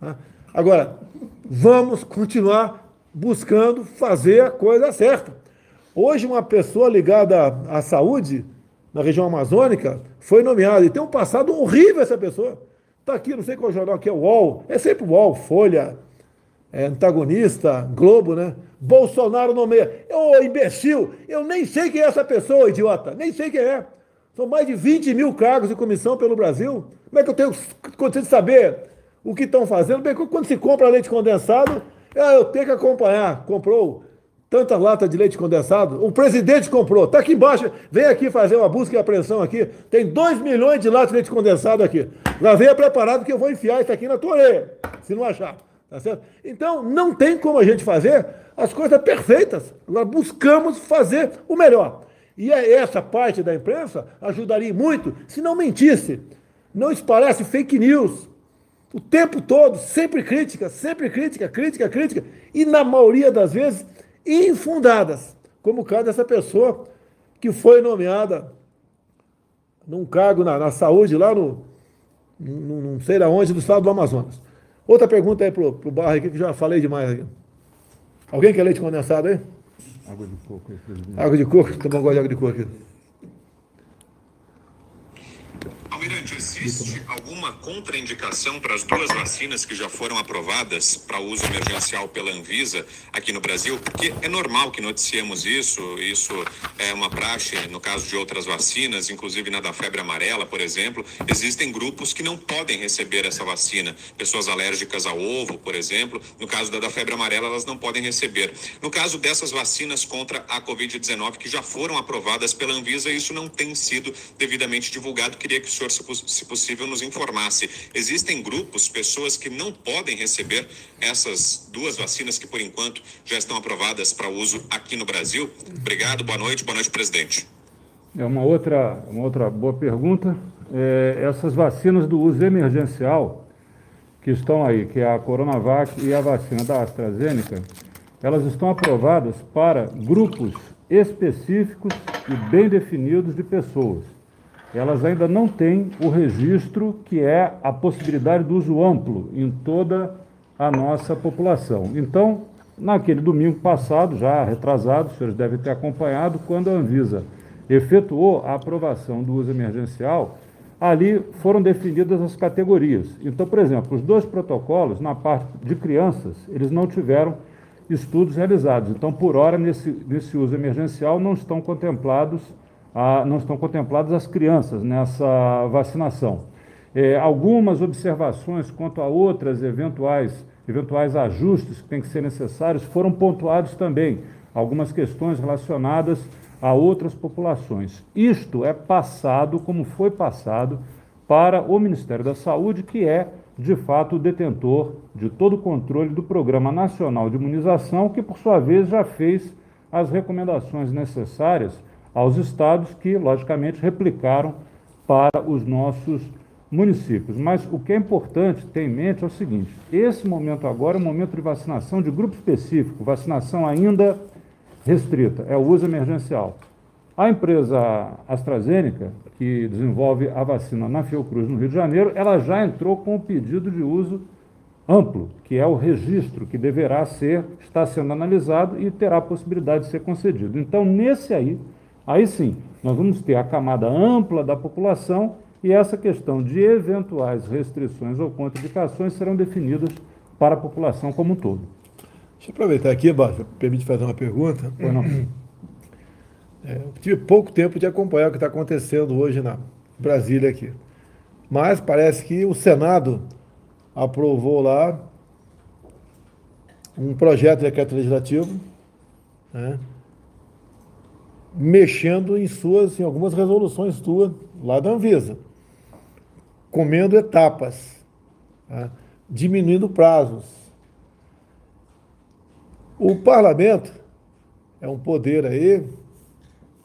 [0.00, 0.16] Tá?
[0.54, 0.96] Agora,
[1.44, 5.34] vamos continuar buscando fazer a coisa certa.
[5.92, 8.44] Hoje, uma pessoa ligada à saúde
[8.94, 12.56] na região amazônica foi nomeada e tem um passado horrível essa pessoa.
[13.00, 15.98] Está aqui, não sei qual jornal que é o UOL, é sempre o UOL, Folha,
[16.72, 18.54] é, antagonista, Globo, né?
[18.80, 20.06] Bolsonaro nomeia.
[20.08, 23.84] Ô, imbecil, eu nem sei quem é essa pessoa, idiota, nem sei quem é.
[24.34, 26.86] São mais de 20 mil cargos de comissão pelo Brasil.
[27.08, 27.52] Como é que eu tenho
[27.98, 28.76] condição de saber
[29.22, 30.02] o que estão fazendo?
[30.02, 31.82] Bem, quando se compra leite condensado,
[32.16, 33.44] ah, eu tenho que acompanhar.
[33.44, 34.04] Comprou
[34.48, 36.02] tanta lata de leite condensado.
[36.02, 37.04] O presidente comprou.
[37.04, 37.70] Está aqui embaixo.
[37.90, 39.66] Vem aqui fazer uma busca e apreensão aqui.
[39.90, 42.08] Tem 2 milhões de latas de leite condensado aqui.
[42.40, 45.56] Já venha preparado que eu vou enfiar isso aqui na tua orelha, se não achar.
[45.90, 46.22] Tá certo?
[46.42, 49.74] Então, não tem como a gente fazer as coisas perfeitas.
[49.86, 52.00] Agora, buscamos fazer o melhor.
[52.36, 56.20] E é essa parte da imprensa ajudaria muito se não mentisse,
[56.74, 58.28] não espalhasse fake news.
[58.92, 62.24] O tempo todo, sempre crítica, sempre crítica, crítica, crítica.
[62.52, 63.86] E na maioria das vezes,
[64.26, 65.36] infundadas.
[65.62, 66.86] Como o caso dessa pessoa
[67.40, 68.52] que foi nomeada
[69.86, 71.64] num cargo na, na saúde lá no,
[72.38, 74.40] no, não sei aonde, do estado do Amazonas.
[74.86, 77.24] Outra pergunta aí pro, o Barra aqui, que já falei demais aqui.
[78.30, 79.40] Alguém quer leite condensado aí?
[80.08, 81.20] Água de coco presidente.
[81.20, 81.76] Água de coco?
[81.78, 82.66] Toma um gole de água de coco aqui.
[86.02, 92.08] Almirante, existe alguma contraindicação para as duas vacinas que já foram aprovadas para uso emergencial
[92.08, 93.78] pela Anvisa aqui no Brasil?
[93.78, 96.32] Porque é normal que noticiemos isso, isso
[96.76, 101.06] é uma praxe no caso de outras vacinas, inclusive na da febre amarela, por exemplo.
[101.28, 106.20] Existem grupos que não podem receber essa vacina, pessoas alérgicas ao ovo, por exemplo.
[106.40, 108.52] No caso da, da febre amarela, elas não podem receber.
[108.82, 113.48] No caso dessas vacinas contra a Covid-19 que já foram aprovadas pela Anvisa, isso não
[113.48, 115.36] tem sido devidamente divulgado.
[115.36, 117.68] Queria que o senhor, se possível, nos informasse.
[117.94, 120.68] Existem grupos, pessoas que não podem receber
[121.00, 125.50] essas duas vacinas que, por enquanto, já estão aprovadas para uso aqui no Brasil?
[125.76, 127.46] Obrigado, boa noite, boa noite, presidente.
[128.16, 130.36] É uma outra, uma outra boa pergunta.
[130.74, 133.48] É, essas vacinas do uso emergencial
[134.22, 137.62] que estão aí, que é a Coronavac e a vacina da AstraZeneca,
[138.22, 140.54] elas estão aprovadas para grupos
[140.88, 141.92] específicos
[142.28, 144.04] e bem definidos de pessoas.
[144.74, 150.14] Elas ainda não têm o registro que é a possibilidade do uso amplo em toda
[150.58, 151.90] a nossa população.
[151.94, 152.42] Então,
[152.78, 157.22] naquele domingo passado, já retrasado, os senhores devem ter acompanhado, quando a Anvisa
[157.68, 160.38] efetuou a aprovação do uso emergencial,
[160.80, 163.08] ali foram definidas as categorias.
[163.22, 167.36] Então, por exemplo, os dois protocolos, na parte de crianças, eles não tiveram
[167.88, 168.90] estudos realizados.
[168.90, 172.40] Então, por hora, nesse, nesse uso emergencial, não estão contemplados
[173.26, 176.40] não estão contempladas as crianças nessa vacinação.
[176.94, 183.10] É, algumas observações quanto a outras eventuais, eventuais ajustes que têm que ser necessários foram
[183.10, 184.20] pontuados também.
[184.54, 186.22] Algumas questões relacionadas
[186.60, 188.04] a outras populações.
[188.14, 190.78] Isto é passado, como foi passado,
[191.26, 193.28] para o Ministério da Saúde, que é,
[193.58, 198.36] de fato, o detentor de todo o controle do Programa Nacional de Imunização, que, por
[198.36, 199.56] sua vez, já fez
[199.90, 201.82] as recomendações necessárias
[202.14, 204.54] aos estados, que, logicamente, replicaram
[205.06, 206.22] para os nossos
[206.70, 207.36] municípios.
[207.36, 211.00] Mas o que é importante ter em mente é o seguinte: esse momento agora é
[211.00, 214.18] um momento de vacinação de grupo específico, vacinação ainda
[214.84, 216.56] restrita, é o uso emergencial.
[217.16, 222.64] A empresa AstraZeneca, que desenvolve a vacina na Fiocruz, no Rio de Janeiro, ela já
[222.64, 224.22] entrou com o pedido de uso
[224.88, 229.84] amplo, que é o registro que deverá ser, está sendo analisado e terá a possibilidade
[229.84, 230.58] de ser concedido.
[230.58, 231.58] Então, nesse aí,
[232.06, 237.46] aí sim, nós vamos ter a camada ampla da população e essa questão de eventuais
[237.46, 239.90] restrições ou contraindicações serão definidas
[240.38, 241.60] para a população como um todo.
[242.36, 244.72] Deixa eu aproveitar aqui, Bárbara, permite fazer uma pergunta.
[246.64, 249.58] É, eu tive pouco tempo de acompanhar o que está acontecendo hoje na
[249.98, 250.72] Brasília aqui.
[251.50, 253.20] Mas parece que o Senado
[253.96, 254.96] aprovou lá
[256.96, 258.60] um projeto de decreto legislativo
[259.52, 259.76] né,
[261.54, 265.36] mexendo em suas, em algumas resoluções tuas lá da Anvisa,
[266.70, 267.96] comendo etapas,
[268.68, 268.90] tá,
[269.28, 270.44] diminuindo prazos.
[272.98, 273.92] O parlamento
[274.80, 275.84] é um poder aí,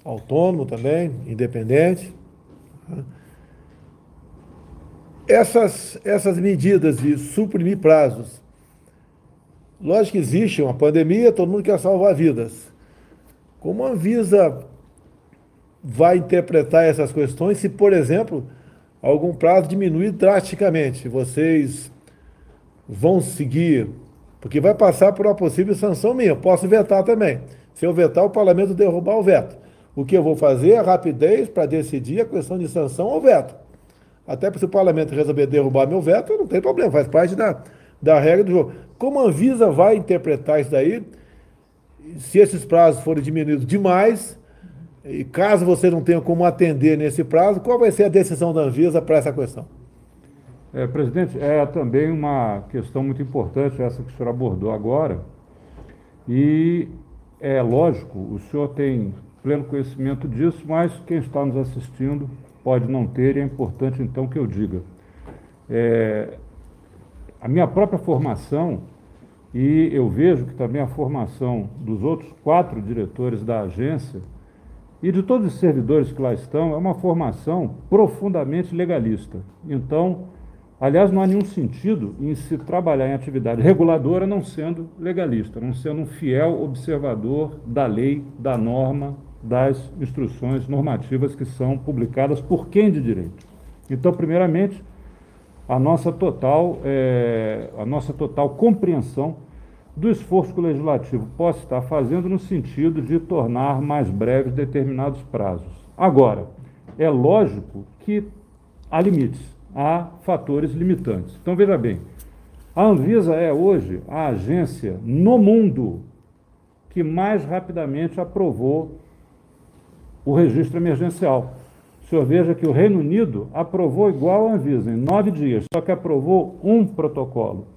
[0.04, 2.14] autônomo também, independente.
[2.88, 3.04] Né?
[5.28, 8.42] Essas, essas medidas de suprimir prazos,
[9.80, 12.77] lógico que existe uma pandemia, todo mundo quer salvar vidas.
[13.60, 14.60] Como a Anvisa
[15.84, 18.46] vai interpretar essas questões se, por exemplo,
[19.02, 21.08] algum prazo diminuir drasticamente?
[21.08, 21.92] Vocês
[22.88, 23.90] vão seguir
[24.40, 26.30] porque vai passar por uma possível sanção minha.
[26.30, 27.42] Eu posso vetar também.
[27.74, 29.58] Se eu vetar, o parlamento derrubar o veto.
[29.96, 33.56] O que eu vou fazer é rapidez para decidir a questão de sanção ou veto.
[34.28, 37.64] Até se o parlamento resolver derrubar meu veto, não tem problema, faz parte da,
[38.02, 38.72] da regra do jogo.
[38.98, 41.04] Como a Anvisa vai interpretar isso daí,
[42.18, 44.40] se esses prazos forem diminuídos demais,
[45.04, 48.62] e caso você não tenha como atender nesse prazo, qual vai ser a decisão da
[48.62, 49.66] Anvisa para essa questão?
[50.74, 55.22] É, presidente, é também uma questão muito importante essa que o senhor abordou agora.
[56.28, 56.90] E
[57.40, 62.30] é lógico, o senhor tem pleno conhecimento disso, mas quem está nos assistindo
[62.64, 64.82] pode não ter, e é importante então que eu diga.
[65.70, 66.38] É,
[67.40, 68.82] a minha própria formação,
[69.54, 74.22] e eu vejo que também a formação dos outros quatro diretores da agência
[75.02, 79.40] e de todos os servidores que lá estão, é uma formação profundamente legalista.
[79.68, 80.26] Então,
[80.80, 85.74] Aliás, não há nenhum sentido em se trabalhar em atividade reguladora não sendo legalista, não
[85.74, 92.68] sendo um fiel observador da lei, da norma, das instruções normativas que são publicadas por
[92.68, 93.48] quem de direito.
[93.90, 94.84] Então, primeiramente,
[95.68, 99.36] a nossa total, é, a nossa total compreensão
[99.96, 105.22] do esforço que o legislativo possa estar fazendo no sentido de tornar mais breves determinados
[105.24, 105.88] prazos.
[105.98, 106.46] Agora,
[106.98, 108.24] é lógico que
[108.90, 111.38] há limites há fatores limitantes.
[111.40, 112.00] Então, veja bem,
[112.76, 116.02] a Anvisa é hoje a agência no mundo
[116.90, 118.98] que mais rapidamente aprovou
[120.26, 121.57] o registro emergencial.
[122.08, 125.82] O senhor veja que o Reino Unido aprovou igual a Anvisa, em nove dias, só
[125.82, 127.68] que aprovou um protocolo.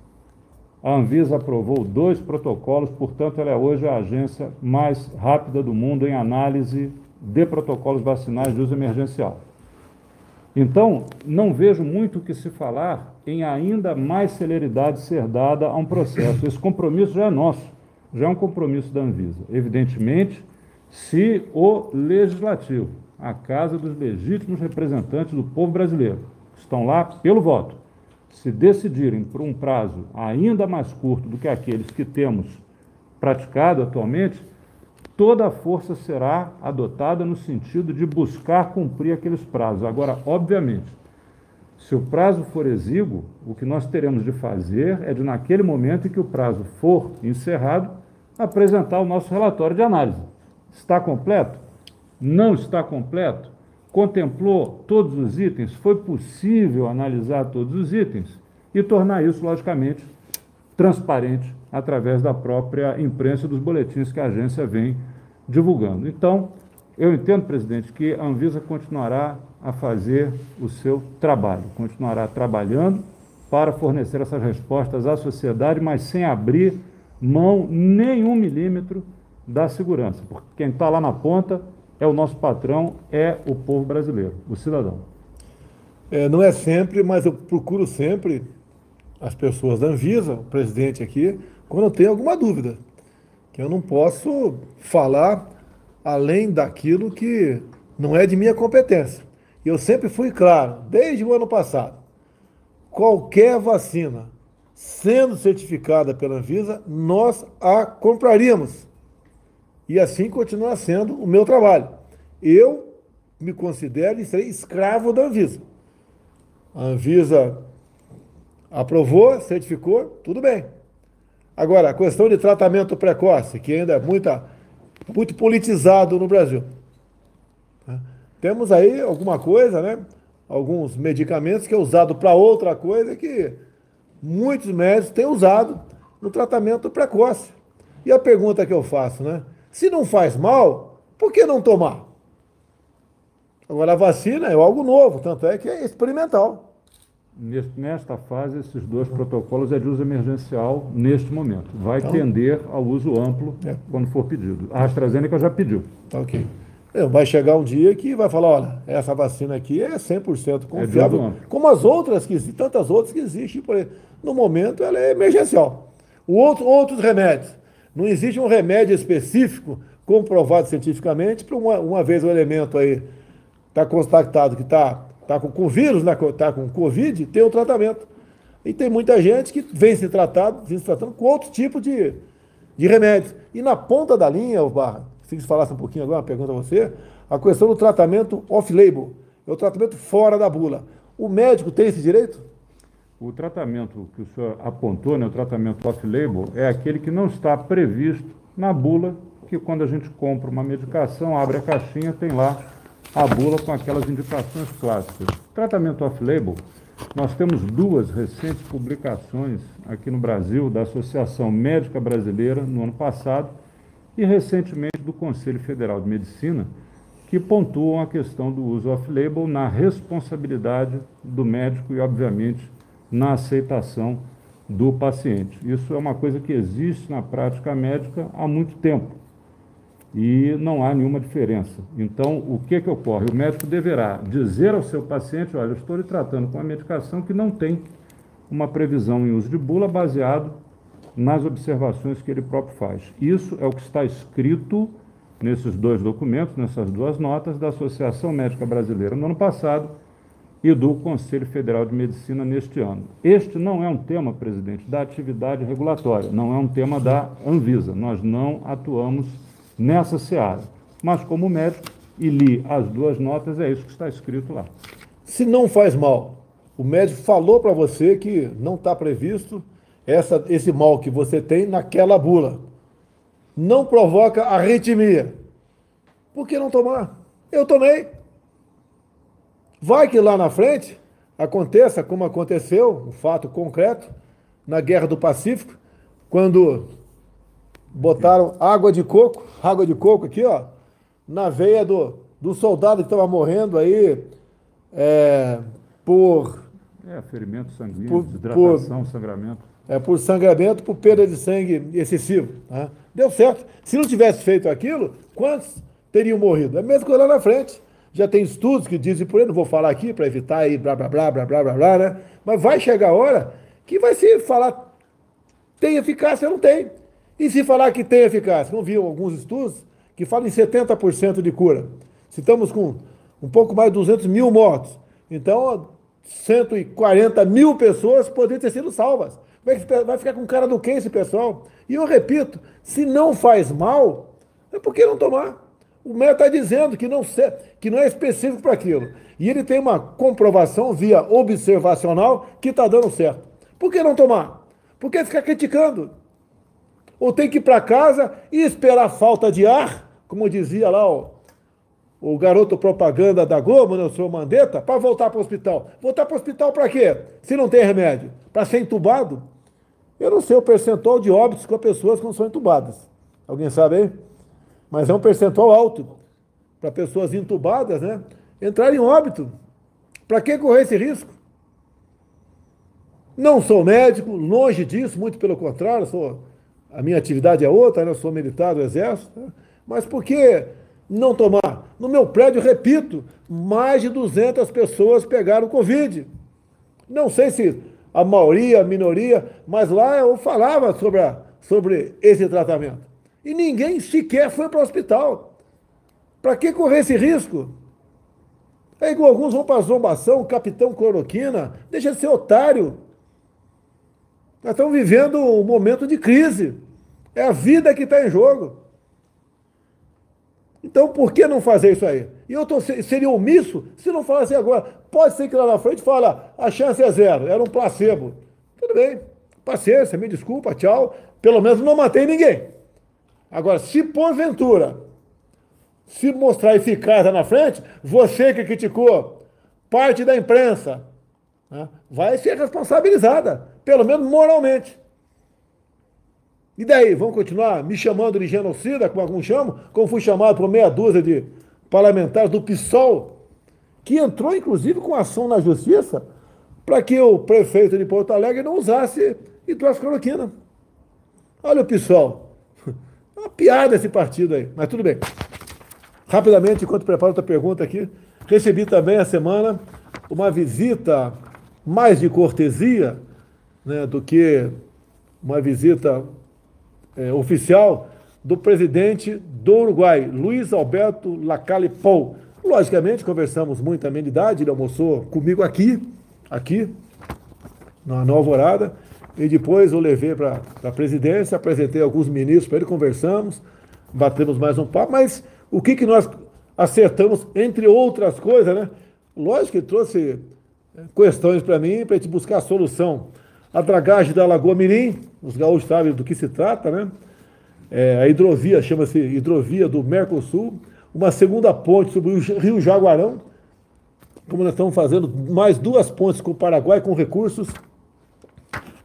[0.80, 6.06] A Anvisa aprovou dois protocolos, portanto, ela é hoje a agência mais rápida do mundo
[6.06, 9.40] em análise de protocolos vacinais de uso emergencial.
[10.54, 15.76] Então, não vejo muito o que se falar em ainda mais celeridade ser dada a
[15.76, 16.46] um processo.
[16.46, 17.68] Esse compromisso já é nosso,
[18.14, 19.40] já é um compromisso da Anvisa.
[19.50, 20.40] Evidentemente,
[20.88, 22.90] se o legislativo,
[23.20, 26.20] a casa dos legítimos representantes do povo brasileiro,
[26.54, 27.76] que estão lá pelo voto.
[28.30, 32.46] Se decidirem por um prazo ainda mais curto do que aqueles que temos
[33.18, 34.40] praticado atualmente,
[35.16, 39.84] toda a força será adotada no sentido de buscar cumprir aqueles prazos.
[39.84, 40.90] Agora, obviamente,
[41.76, 46.06] se o prazo for exíguo, o que nós teremos de fazer é de, naquele momento
[46.06, 47.90] em que o prazo for encerrado,
[48.38, 50.22] apresentar o nosso relatório de análise.
[50.70, 51.58] Está completo?
[52.20, 53.50] Não está completo?
[53.90, 55.74] Contemplou todos os itens?
[55.74, 58.38] Foi possível analisar todos os itens?
[58.74, 60.04] E tornar isso, logicamente,
[60.76, 64.96] transparente através da própria imprensa dos boletins que a agência vem
[65.48, 66.08] divulgando.
[66.08, 66.50] Então,
[66.96, 73.02] eu entendo, presidente, que a Anvisa continuará a fazer o seu trabalho, continuará trabalhando
[73.50, 76.78] para fornecer essas respostas à sociedade, mas sem abrir
[77.20, 79.02] mão nenhum milímetro
[79.46, 81.60] da segurança, porque quem está lá na ponta
[82.00, 85.00] é o nosso patrão, é o povo brasileiro, o cidadão.
[86.10, 88.42] É, não é sempre, mas eu procuro sempre
[89.20, 92.78] as pessoas da Anvisa, o presidente aqui, quando eu tenho alguma dúvida,
[93.52, 95.48] que eu não posso falar
[96.02, 97.62] além daquilo que
[97.98, 99.22] não é de minha competência.
[99.64, 101.98] E eu sempre fui claro, desde o ano passado,
[102.90, 104.28] qualquer vacina
[104.74, 108.88] sendo certificada pela Anvisa, nós a compraríamos.
[109.90, 111.88] E assim continua sendo o meu trabalho.
[112.40, 112.94] Eu
[113.40, 115.60] me considero e serei escravo da Anvisa.
[116.72, 117.58] A Anvisa
[118.70, 120.64] aprovou, certificou, tudo bem.
[121.56, 124.44] Agora, a questão de tratamento precoce, que ainda é muita,
[125.12, 126.62] muito politizado no Brasil.
[127.84, 128.00] Né?
[128.40, 129.98] Temos aí alguma coisa, né?
[130.48, 133.54] Alguns medicamentos que é usado para outra coisa que
[134.22, 135.80] muitos médicos têm usado
[136.22, 137.50] no tratamento precoce.
[138.06, 139.42] E a pergunta que eu faço, né?
[139.70, 142.08] Se não faz mal, por que não tomar?
[143.68, 146.74] Agora, a vacina é algo novo, tanto é que é experimental.
[147.76, 151.70] Nesta fase, esses dois protocolos é de uso emergencial neste momento.
[151.74, 153.76] Vai então, tender ao uso amplo é.
[153.90, 154.68] quando for pedido.
[154.72, 155.84] A AstraZeneca já pediu.
[156.10, 156.44] Tá ok.
[156.92, 160.66] É, vai chegar um dia que vai falar, olha, essa vacina aqui é 100% é
[160.66, 163.86] confiável, é como as outras, que tantas outras que existem por aí.
[164.22, 165.92] No momento, ela é emergencial.
[166.26, 167.59] O outro, outros remédios.
[167.94, 173.02] Não existe um remédio específico comprovado cientificamente para uma, uma vez o elemento aí
[173.68, 178.06] está constatado que está tá com, com vírus, está né, com Covid, tem o tratamento.
[178.64, 182.14] E tem muita gente que vem se tratando, vem se tratando com outro tipo de,
[182.76, 183.34] de remédios.
[183.54, 186.56] E na ponta da linha, Barra, se você falasse um pouquinho agora, uma pergunta a
[186.56, 186.92] você,
[187.28, 189.12] a questão do tratamento off-label,
[189.46, 190.84] é o tratamento fora da bula.
[191.16, 192.42] O médico tem esse direito?
[193.22, 197.54] O tratamento que o senhor apontou, né, o tratamento off-label, é aquele que não está
[197.54, 199.14] previsto na bula,
[199.46, 202.58] que quando a gente compra uma medicação, abre a caixinha, tem lá
[203.14, 205.26] a bula com aquelas indicações clássicas.
[205.54, 206.54] Tratamento off-label,
[207.14, 213.50] nós temos duas recentes publicações aqui no Brasil da Associação Médica Brasileira no ano passado
[214.16, 216.66] e recentemente do Conselho Federal de Medicina,
[217.28, 222.79] que pontuam a questão do uso off-label na responsabilidade do médico e, obviamente,
[223.10, 224.18] na aceitação
[224.68, 225.58] do paciente.
[225.64, 229.20] Isso é uma coisa que existe na prática médica há muito tempo
[230.14, 231.80] e não há nenhuma diferença.
[231.96, 233.26] Então, o que, que ocorre?
[233.30, 237.22] O médico deverá dizer ao seu paciente: olha, eu estou lhe tratando com uma medicação
[237.22, 237.82] que não tem
[238.50, 240.52] uma previsão em uso de bula baseado
[241.16, 243.02] nas observações que ele próprio faz.
[243.20, 244.88] Isso é o que está escrito
[245.40, 249.90] nesses dois documentos, nessas duas notas da Associação Médica Brasileira no ano passado
[250.62, 253.04] e do Conselho Federal de Medicina neste ano.
[253.24, 257.94] Este não é um tema, presidente, da atividade regulatória, não é um tema da Anvisa.
[257.94, 259.26] Nós não atuamos
[259.78, 260.60] nessa seara.
[261.02, 261.86] Mas, como médico,
[262.18, 264.66] e li as duas notas, é isso que está escrito lá.
[265.24, 266.44] Se não faz mal,
[266.76, 269.62] o médico falou para você que não está previsto
[270.06, 272.60] essa, esse mal que você tem naquela bula.
[273.56, 275.34] Não provoca arritmia.
[276.34, 277.18] Por que não tomar?
[277.50, 278.19] Eu tomei.
[279.80, 281.00] Vai que lá na frente
[281.38, 284.08] aconteça como aconteceu, um fato concreto,
[284.66, 285.78] na Guerra do Pacífico,
[286.28, 286.84] quando
[287.92, 290.64] botaram água de coco, água de coco aqui, ó,
[291.26, 294.22] na veia do, do soldado que estava morrendo aí
[294.92, 295.58] é,
[296.04, 296.62] por.
[297.08, 299.64] É, ferimento sanguíneo, por, desidratação, por, sangramento.
[299.88, 302.52] É, por sangramento, por perda de sangue excessivo.
[302.68, 302.90] Né?
[303.14, 303.64] Deu certo.
[303.82, 306.78] Se não tivesse feito aquilo, quantos teriam morrido?
[306.78, 307.82] É mesmo que lá na frente.
[308.12, 310.96] Já tem estudos que dizem por aí, não vou falar aqui para evitar aí blá
[310.96, 312.16] blá blá blá blá blá blá, né?
[312.44, 313.54] Mas vai chegar a hora
[313.86, 314.90] que vai se falar
[315.80, 316.90] tem eficácia ou não tem.
[317.38, 318.74] E se falar que tem eficácia?
[318.74, 321.86] Não viu alguns estudos que falam em 70% de cura.
[322.28, 322.96] Se estamos com
[323.42, 324.98] um pouco mais de 200 mil mortos.
[325.30, 325.88] Então,
[326.22, 329.40] 140 mil pessoas poderiam ter sido salvas.
[329.64, 331.66] Como é que vai ficar com cara do que esse pessoal?
[331.88, 334.34] E eu repito, se não faz mal,
[334.70, 335.69] é por que não tomar?
[336.10, 337.22] O médico está dizendo que não,
[337.78, 339.12] que não é específico para aquilo.
[339.38, 343.48] E ele tem uma comprovação via observacional que está dando certo.
[343.78, 344.66] Por que não tomar?
[344.98, 346.10] Por que ficar criticando?
[347.20, 351.30] Ou tem que ir para casa e esperar falta de ar, como dizia lá o,
[352.20, 355.92] o garoto propaganda da Globo, né, o senhor Mandetta, para voltar para o hospital.
[356.00, 357.18] Voltar para o hospital para quê?
[357.40, 358.32] Se não tem remédio?
[358.52, 359.44] Para ser entubado?
[360.18, 363.08] Eu não sei o percentual de óbitos com pessoas que não são entubadas.
[363.46, 364.29] Alguém sabe aí?
[364.90, 366.06] Mas é um percentual alto
[366.80, 368.20] para pessoas entubadas, né?
[368.60, 369.50] Entrar em óbito.
[370.26, 371.32] Para que correr esse risco?
[373.36, 376.40] Não sou médico, longe disso, muito pelo contrário, sou,
[376.92, 378.10] a minha atividade é outra, né?
[378.10, 379.38] eu sou militar do Exército.
[379.38, 379.48] Né?
[379.86, 380.66] Mas por que
[381.08, 381.94] não tomar?
[381.98, 386.26] No meu prédio, repito, mais de 200 pessoas pegaram Covid.
[387.08, 387.80] Não sei se
[388.12, 393.09] a maioria, a minoria, mas lá eu falava sobre, a, sobre esse tratamento.
[393.44, 395.54] E ninguém sequer foi para o hospital.
[396.42, 397.70] Para que correr esse risco?
[399.00, 402.98] É igual alguns vão para a zombação, capitão cloroquina, deixa de ser otário.
[404.62, 406.74] Nós estamos vivendo um momento de crise.
[407.34, 408.78] É a vida que está em jogo.
[410.82, 412.28] Então, por que não fazer isso aí?
[412.48, 414.82] E eu tô, seria omisso se não falasse agora.
[415.10, 418.34] Pode ser que lá na frente fala, a chance é zero, era um placebo.
[418.78, 419.20] Tudo bem,
[419.64, 421.14] paciência, me desculpa, tchau.
[421.40, 422.79] Pelo menos não matei ninguém.
[423.50, 425.10] Agora, se porventura
[426.06, 429.46] se mostrar eficaz lá na frente, você que criticou
[429.88, 431.04] parte da imprensa
[431.70, 434.98] né, vai ser responsabilizada, pelo menos moralmente.
[436.76, 440.68] E daí, vão continuar me chamando de genocida, como alguns chamam, como fui chamado por
[440.68, 441.44] meia dúzia de
[441.88, 443.46] parlamentares do PSOL,
[444.02, 446.26] que entrou inclusive com ação na justiça
[446.84, 449.36] para que o prefeito de Porto Alegre não usasse
[449.68, 450.50] hidroxicloroquina.
[451.62, 452.49] Olha o PSOL.
[453.40, 455.16] Uma piada esse partido aí, mas tudo bem.
[456.28, 458.06] Rapidamente, enquanto preparo outra pergunta aqui,
[458.46, 459.80] recebi também a semana
[460.28, 461.32] uma visita
[461.84, 463.16] mais de cortesia
[463.82, 464.68] né, do que
[465.42, 466.22] uma visita
[467.16, 468.10] é, oficial
[468.44, 472.36] do presidente do Uruguai, Luiz Alberto Lacalle Pou.
[472.62, 475.98] Logicamente, conversamos muito amenidade, ele almoçou comigo aqui,
[476.50, 476.94] aqui,
[478.04, 478.92] na Alvorada,
[479.36, 483.62] e depois eu levei para a presidência, apresentei alguns ministros para ele, conversamos,
[484.12, 486.28] batemos mais um papo, mas o que, que nós
[486.76, 488.88] acertamos, entre outras coisas, né?
[489.36, 490.38] Lógico que trouxe
[490.96, 493.28] eh, questões para mim, para a gente buscar a solução.
[493.72, 497.08] A dragagem da Lagoa Mirim, os gaúchos sabem do que se trata, né?
[497.90, 500.78] É, a hidrovia, chama-se hidrovia do Mercosul,
[501.14, 503.42] uma segunda ponte sobre o Rio Jaguarão,
[504.48, 507.68] como nós estamos fazendo mais duas pontes com o Paraguai com recursos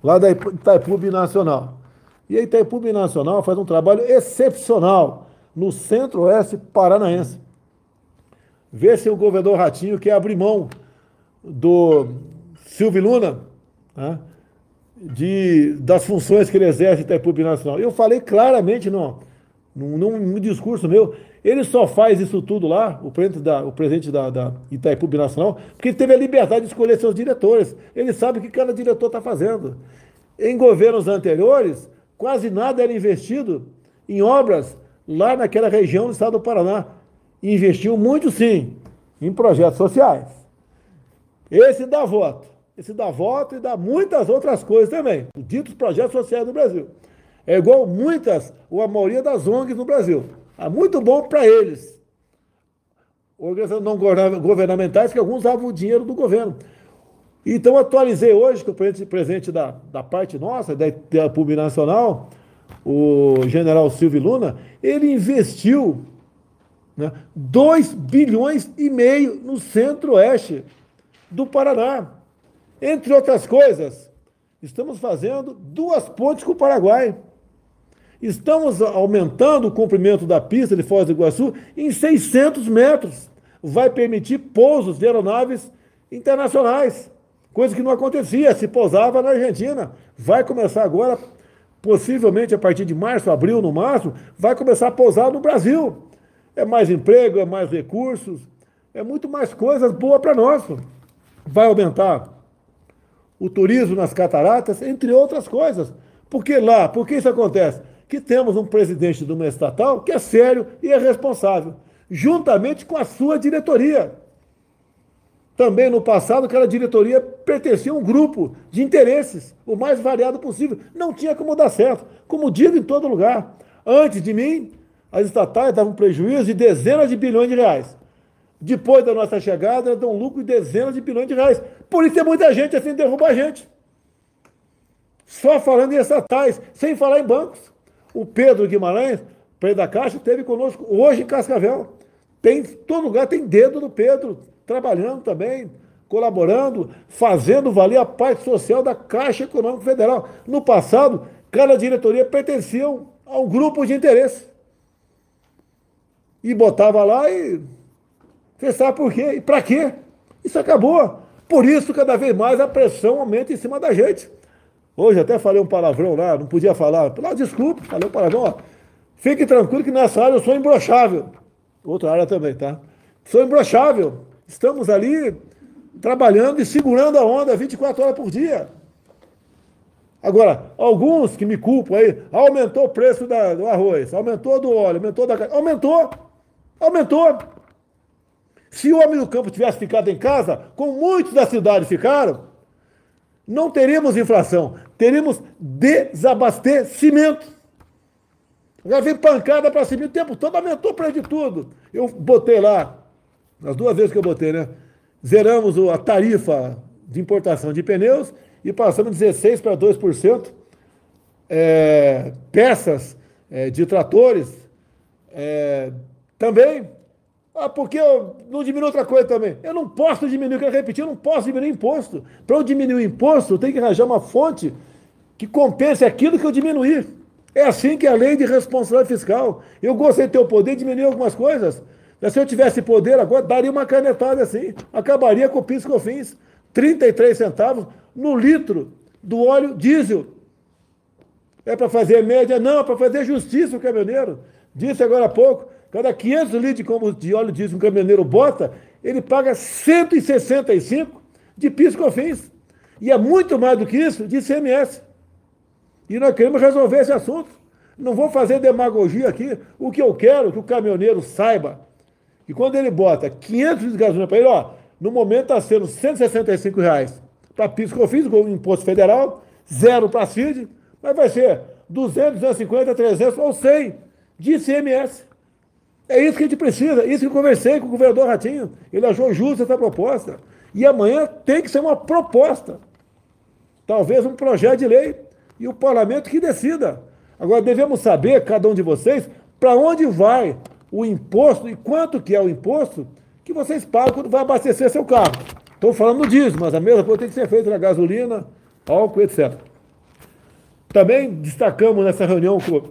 [0.06, 1.80] lá da Itaipu Nacional.
[2.30, 7.40] E a Itaipu Nacional faz um trabalho excepcional no centro-oeste paranaense.
[8.72, 10.70] Vê se o governador Ratinho quer abrir mão
[11.44, 12.10] do
[12.68, 13.40] Silvio Luna
[13.96, 14.20] né,
[14.96, 17.80] de, das funções que ele exerce em Itaipu Nacional.
[17.80, 19.18] Eu falei claramente no,
[19.76, 21.16] num, num, discurso meu,
[21.46, 25.60] ele só faz isso tudo lá, o presidente da, o presidente da, da Itaipu Nacional,
[25.76, 27.76] porque ele teve a liberdade de escolher seus diretores.
[27.96, 29.78] Ele sabe o que cada diretor está fazendo.
[30.40, 31.88] Em governos anteriores,
[32.18, 33.68] quase nada era investido
[34.10, 34.76] em obras
[35.08, 36.88] lá naquela região do estado do Paraná.
[37.44, 38.78] Investiu muito, sim,
[39.22, 40.26] em projetos sociais.
[41.52, 42.48] Esse dá voto.
[42.76, 45.28] Esse dá voto e dá muitas outras coisas também.
[45.38, 46.88] Ditos projetos sociais no Brasil.
[47.46, 50.24] É igual muitas, ou a maioria das ONGs no Brasil.
[50.58, 52.00] É muito bom para eles.
[53.38, 56.56] Organizações não governamentais que alguns usavam o dinheiro do governo.
[57.46, 62.30] Então, atualizei hoje que o presidente da, da parte nossa, da, da PUB Nacional,
[62.84, 66.06] o general Silvio Luna, ele investiu
[66.98, 70.64] né, 2 bilhões e meio no centro-oeste
[71.30, 72.12] do Paraná.
[72.82, 74.10] Entre outras coisas,
[74.62, 77.16] estamos fazendo duas pontes com o Paraguai.
[78.22, 83.30] Estamos aumentando o comprimento da pista de Foz do Iguaçu em 600 metros.
[83.62, 85.72] Vai permitir pousos de aeronaves
[86.12, 87.12] internacionais
[87.56, 89.94] coisa que não acontecia, se pousava na Argentina.
[90.18, 91.18] Vai começar agora,
[91.82, 96.04] possivelmente a partir de março, abril no máximo, vai começar a pousar no Brasil.
[96.54, 98.42] É mais emprego, é mais recursos,
[98.94, 100.64] é muito mais coisas boas para nós.
[101.46, 102.28] Vai aumentar
[103.40, 105.94] o turismo nas cataratas, entre outras coisas.
[106.30, 106.90] Por que lá?
[106.90, 107.82] Por que isso acontece?
[108.08, 111.76] Que temos um presidente de uma estatal que é sério e é responsável,
[112.10, 114.14] juntamente com a sua diretoria.
[115.56, 120.78] Também no passado, aquela diretoria pertencia a um grupo de interesses, o mais variado possível.
[120.94, 122.06] Não tinha como dar certo.
[122.28, 123.58] Como digo em todo lugar.
[123.86, 124.74] Antes de mim,
[125.12, 127.96] as estatais davam prejuízo de dezenas de bilhões de reais.
[128.60, 131.62] Depois da nossa chegada, elas dão lucro de dezenas de bilhões de reais.
[131.90, 133.68] Por isso tem muita gente assim derruba a gente.
[135.26, 137.60] Só falando em estatais, sem falar em bancos.
[138.16, 139.20] O Pedro Guimarães,
[139.60, 141.96] presidente da Caixa, esteve conosco hoje em Cascavel.
[142.42, 145.70] Tem, todo lugar tem dedo do Pedro, trabalhando também,
[146.08, 150.30] colaborando, fazendo valer a parte social da Caixa Econômica Federal.
[150.48, 152.86] No passado, cada diretoria pertencia
[153.26, 154.46] a um grupo de interesse.
[156.42, 157.60] E botava lá e.
[158.58, 159.34] Você sabe por quê?
[159.34, 159.94] E para quê?
[160.42, 161.20] Isso acabou.
[161.50, 164.30] Por isso, cada vez mais a pressão aumenta em cima da gente.
[164.98, 167.14] Hoje até falei um palavrão lá, não podia falar.
[167.22, 168.44] Não, desculpa, falei um palavrão.
[168.44, 168.54] Ó.
[169.18, 171.30] Fique tranquilo que nessa área eu sou imbrochável.
[171.84, 172.80] Outra área também, tá?
[173.26, 174.26] Sou imbrochável.
[174.48, 175.36] Estamos ali
[176.00, 178.68] trabalhando e segurando a onda 24 horas por dia.
[180.22, 184.98] Agora, alguns que me culpam aí, aumentou o preço da, do arroz, aumentou do óleo,
[184.98, 186.10] aumentou da aumentou,
[186.80, 187.38] aumentou.
[188.72, 192.42] Se o homem do campo tivesse ficado em casa, como muitos da cidade ficaram,
[193.48, 197.54] não teríamos inflação, teríamos desabastecimento.
[198.84, 201.70] Agora vem pancada para cima o tempo todo, aumentou o preço de tudo.
[201.94, 202.98] Eu botei lá,
[203.64, 204.70] as duas vezes que eu botei, né?
[205.26, 206.78] Zeramos a tarifa
[207.08, 208.34] de importação de pneus
[208.64, 210.52] e passamos de 16% para 2%.
[211.48, 213.16] É, peças
[213.50, 214.52] é, de tratores
[215.32, 215.92] é,
[216.38, 216.90] também.
[217.56, 219.58] Ah, porque eu não diminui outra coisa também.
[219.64, 222.24] Eu não posso diminuir, quero repetir, eu não posso diminuir imposto.
[222.46, 224.74] Para eu diminuir o imposto, eu tenho que arranjar uma fonte
[225.38, 227.08] que compense aquilo que eu diminuir.
[227.54, 229.64] É assim que é a lei de responsabilidade fiscal.
[229.82, 231.82] Eu gostaria de ter o poder de diminuir algumas coisas,
[232.30, 234.74] se eu tivesse poder agora, daria uma canetada assim.
[234.92, 236.38] Acabaria com o PIS COFINS.
[236.74, 237.86] 33 centavos
[238.16, 238.92] no litro
[239.22, 240.28] do óleo diesel.
[241.66, 242.60] É para fazer média?
[242.60, 244.40] Não, é para fazer justiça o caminhoneiro.
[244.74, 249.22] Disse agora há pouco, cada 500 litros de óleo diesel que um caminhoneiro bota, ele
[249.22, 251.22] paga 165
[251.56, 252.52] de PIS COFINS.
[253.00, 255.02] E é muito mais do que isso de ICMS.
[256.10, 257.50] E nós queremos resolver esse assunto.
[257.98, 259.58] Não vou fazer demagogia aqui.
[259.80, 261.80] O que eu quero é que o caminhoneiro saiba
[262.46, 266.82] e quando ele bota 500 de gasolina para ele, ó, no momento está sendo 165
[266.82, 267.22] reais
[267.56, 270.68] para PIS que eu fiz, com o imposto federal, zero para CID,
[271.02, 273.96] mas vai ser 200, 250, 300 ou 100
[274.38, 275.35] de ICMS.
[276.08, 279.06] É isso que a gente precisa, isso que eu conversei com o governador Ratinho, ele
[279.06, 280.38] achou justa essa proposta.
[280.74, 282.80] E amanhã tem que ser uma proposta,
[283.88, 285.16] talvez um projeto de lei,
[285.60, 287.02] e o parlamento que decida.
[287.40, 289.28] Agora devemos saber, cada um de vocês,
[289.60, 290.58] para onde vai
[290.92, 293.08] o imposto e quanto que é o imposto
[293.44, 295.32] que vocês pagam quando vai abastecer seu carro.
[295.74, 298.46] Estou falando no diesel, mas a mesma coisa tem que ser feita na gasolina,
[298.88, 299.54] álcool, etc.
[300.90, 302.82] Também destacamos nessa reunião com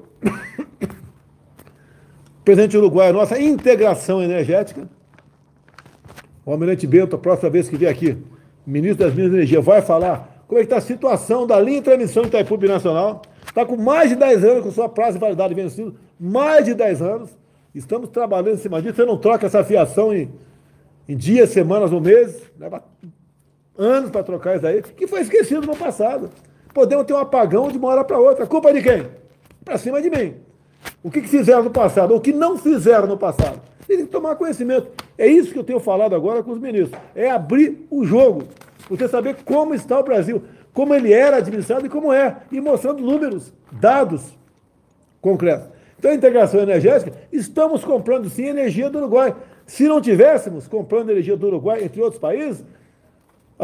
[2.45, 4.88] do Uruguai a nossa integração energética.
[6.45, 8.18] O Almirante Bento, a próxima vez que vier aqui,
[8.66, 11.84] ministro das Minas e Energia, vai falar como é está a situação da linha de
[11.84, 13.22] transmissão de Itaipu Nacional.
[13.47, 17.01] Está com mais de 10 anos com sua prazo de validade vencido, mais de 10
[17.01, 17.30] anos.
[17.74, 18.97] Estamos trabalhando em cima disso.
[18.97, 20.30] Você não troca essa fiação em,
[21.09, 22.42] em dias, semanas ou meses.
[22.59, 22.84] Leva
[23.76, 26.30] anos para trocar isso aí, que foi esquecido no passado.
[26.72, 28.47] Podemos ter um apagão de uma hora para outra.
[28.47, 29.07] Culpa de quem?
[29.64, 30.34] Para cima de mim.
[31.03, 33.61] O que, que fizeram no passado, ou o que não fizeram no passado.
[33.87, 34.89] Tem que tomar conhecimento.
[35.18, 36.99] É isso que eu tenho falado agora com os ministros.
[37.14, 38.45] É abrir o jogo.
[38.89, 42.39] Você saber como está o Brasil, como ele era administrado e como é.
[42.51, 44.22] E mostrando números, dados
[45.20, 45.68] concretos.
[45.99, 49.35] Então, a integração energética, estamos comprando sim energia do Uruguai.
[49.66, 52.64] Se não tivéssemos comprando energia do Uruguai, entre outros países,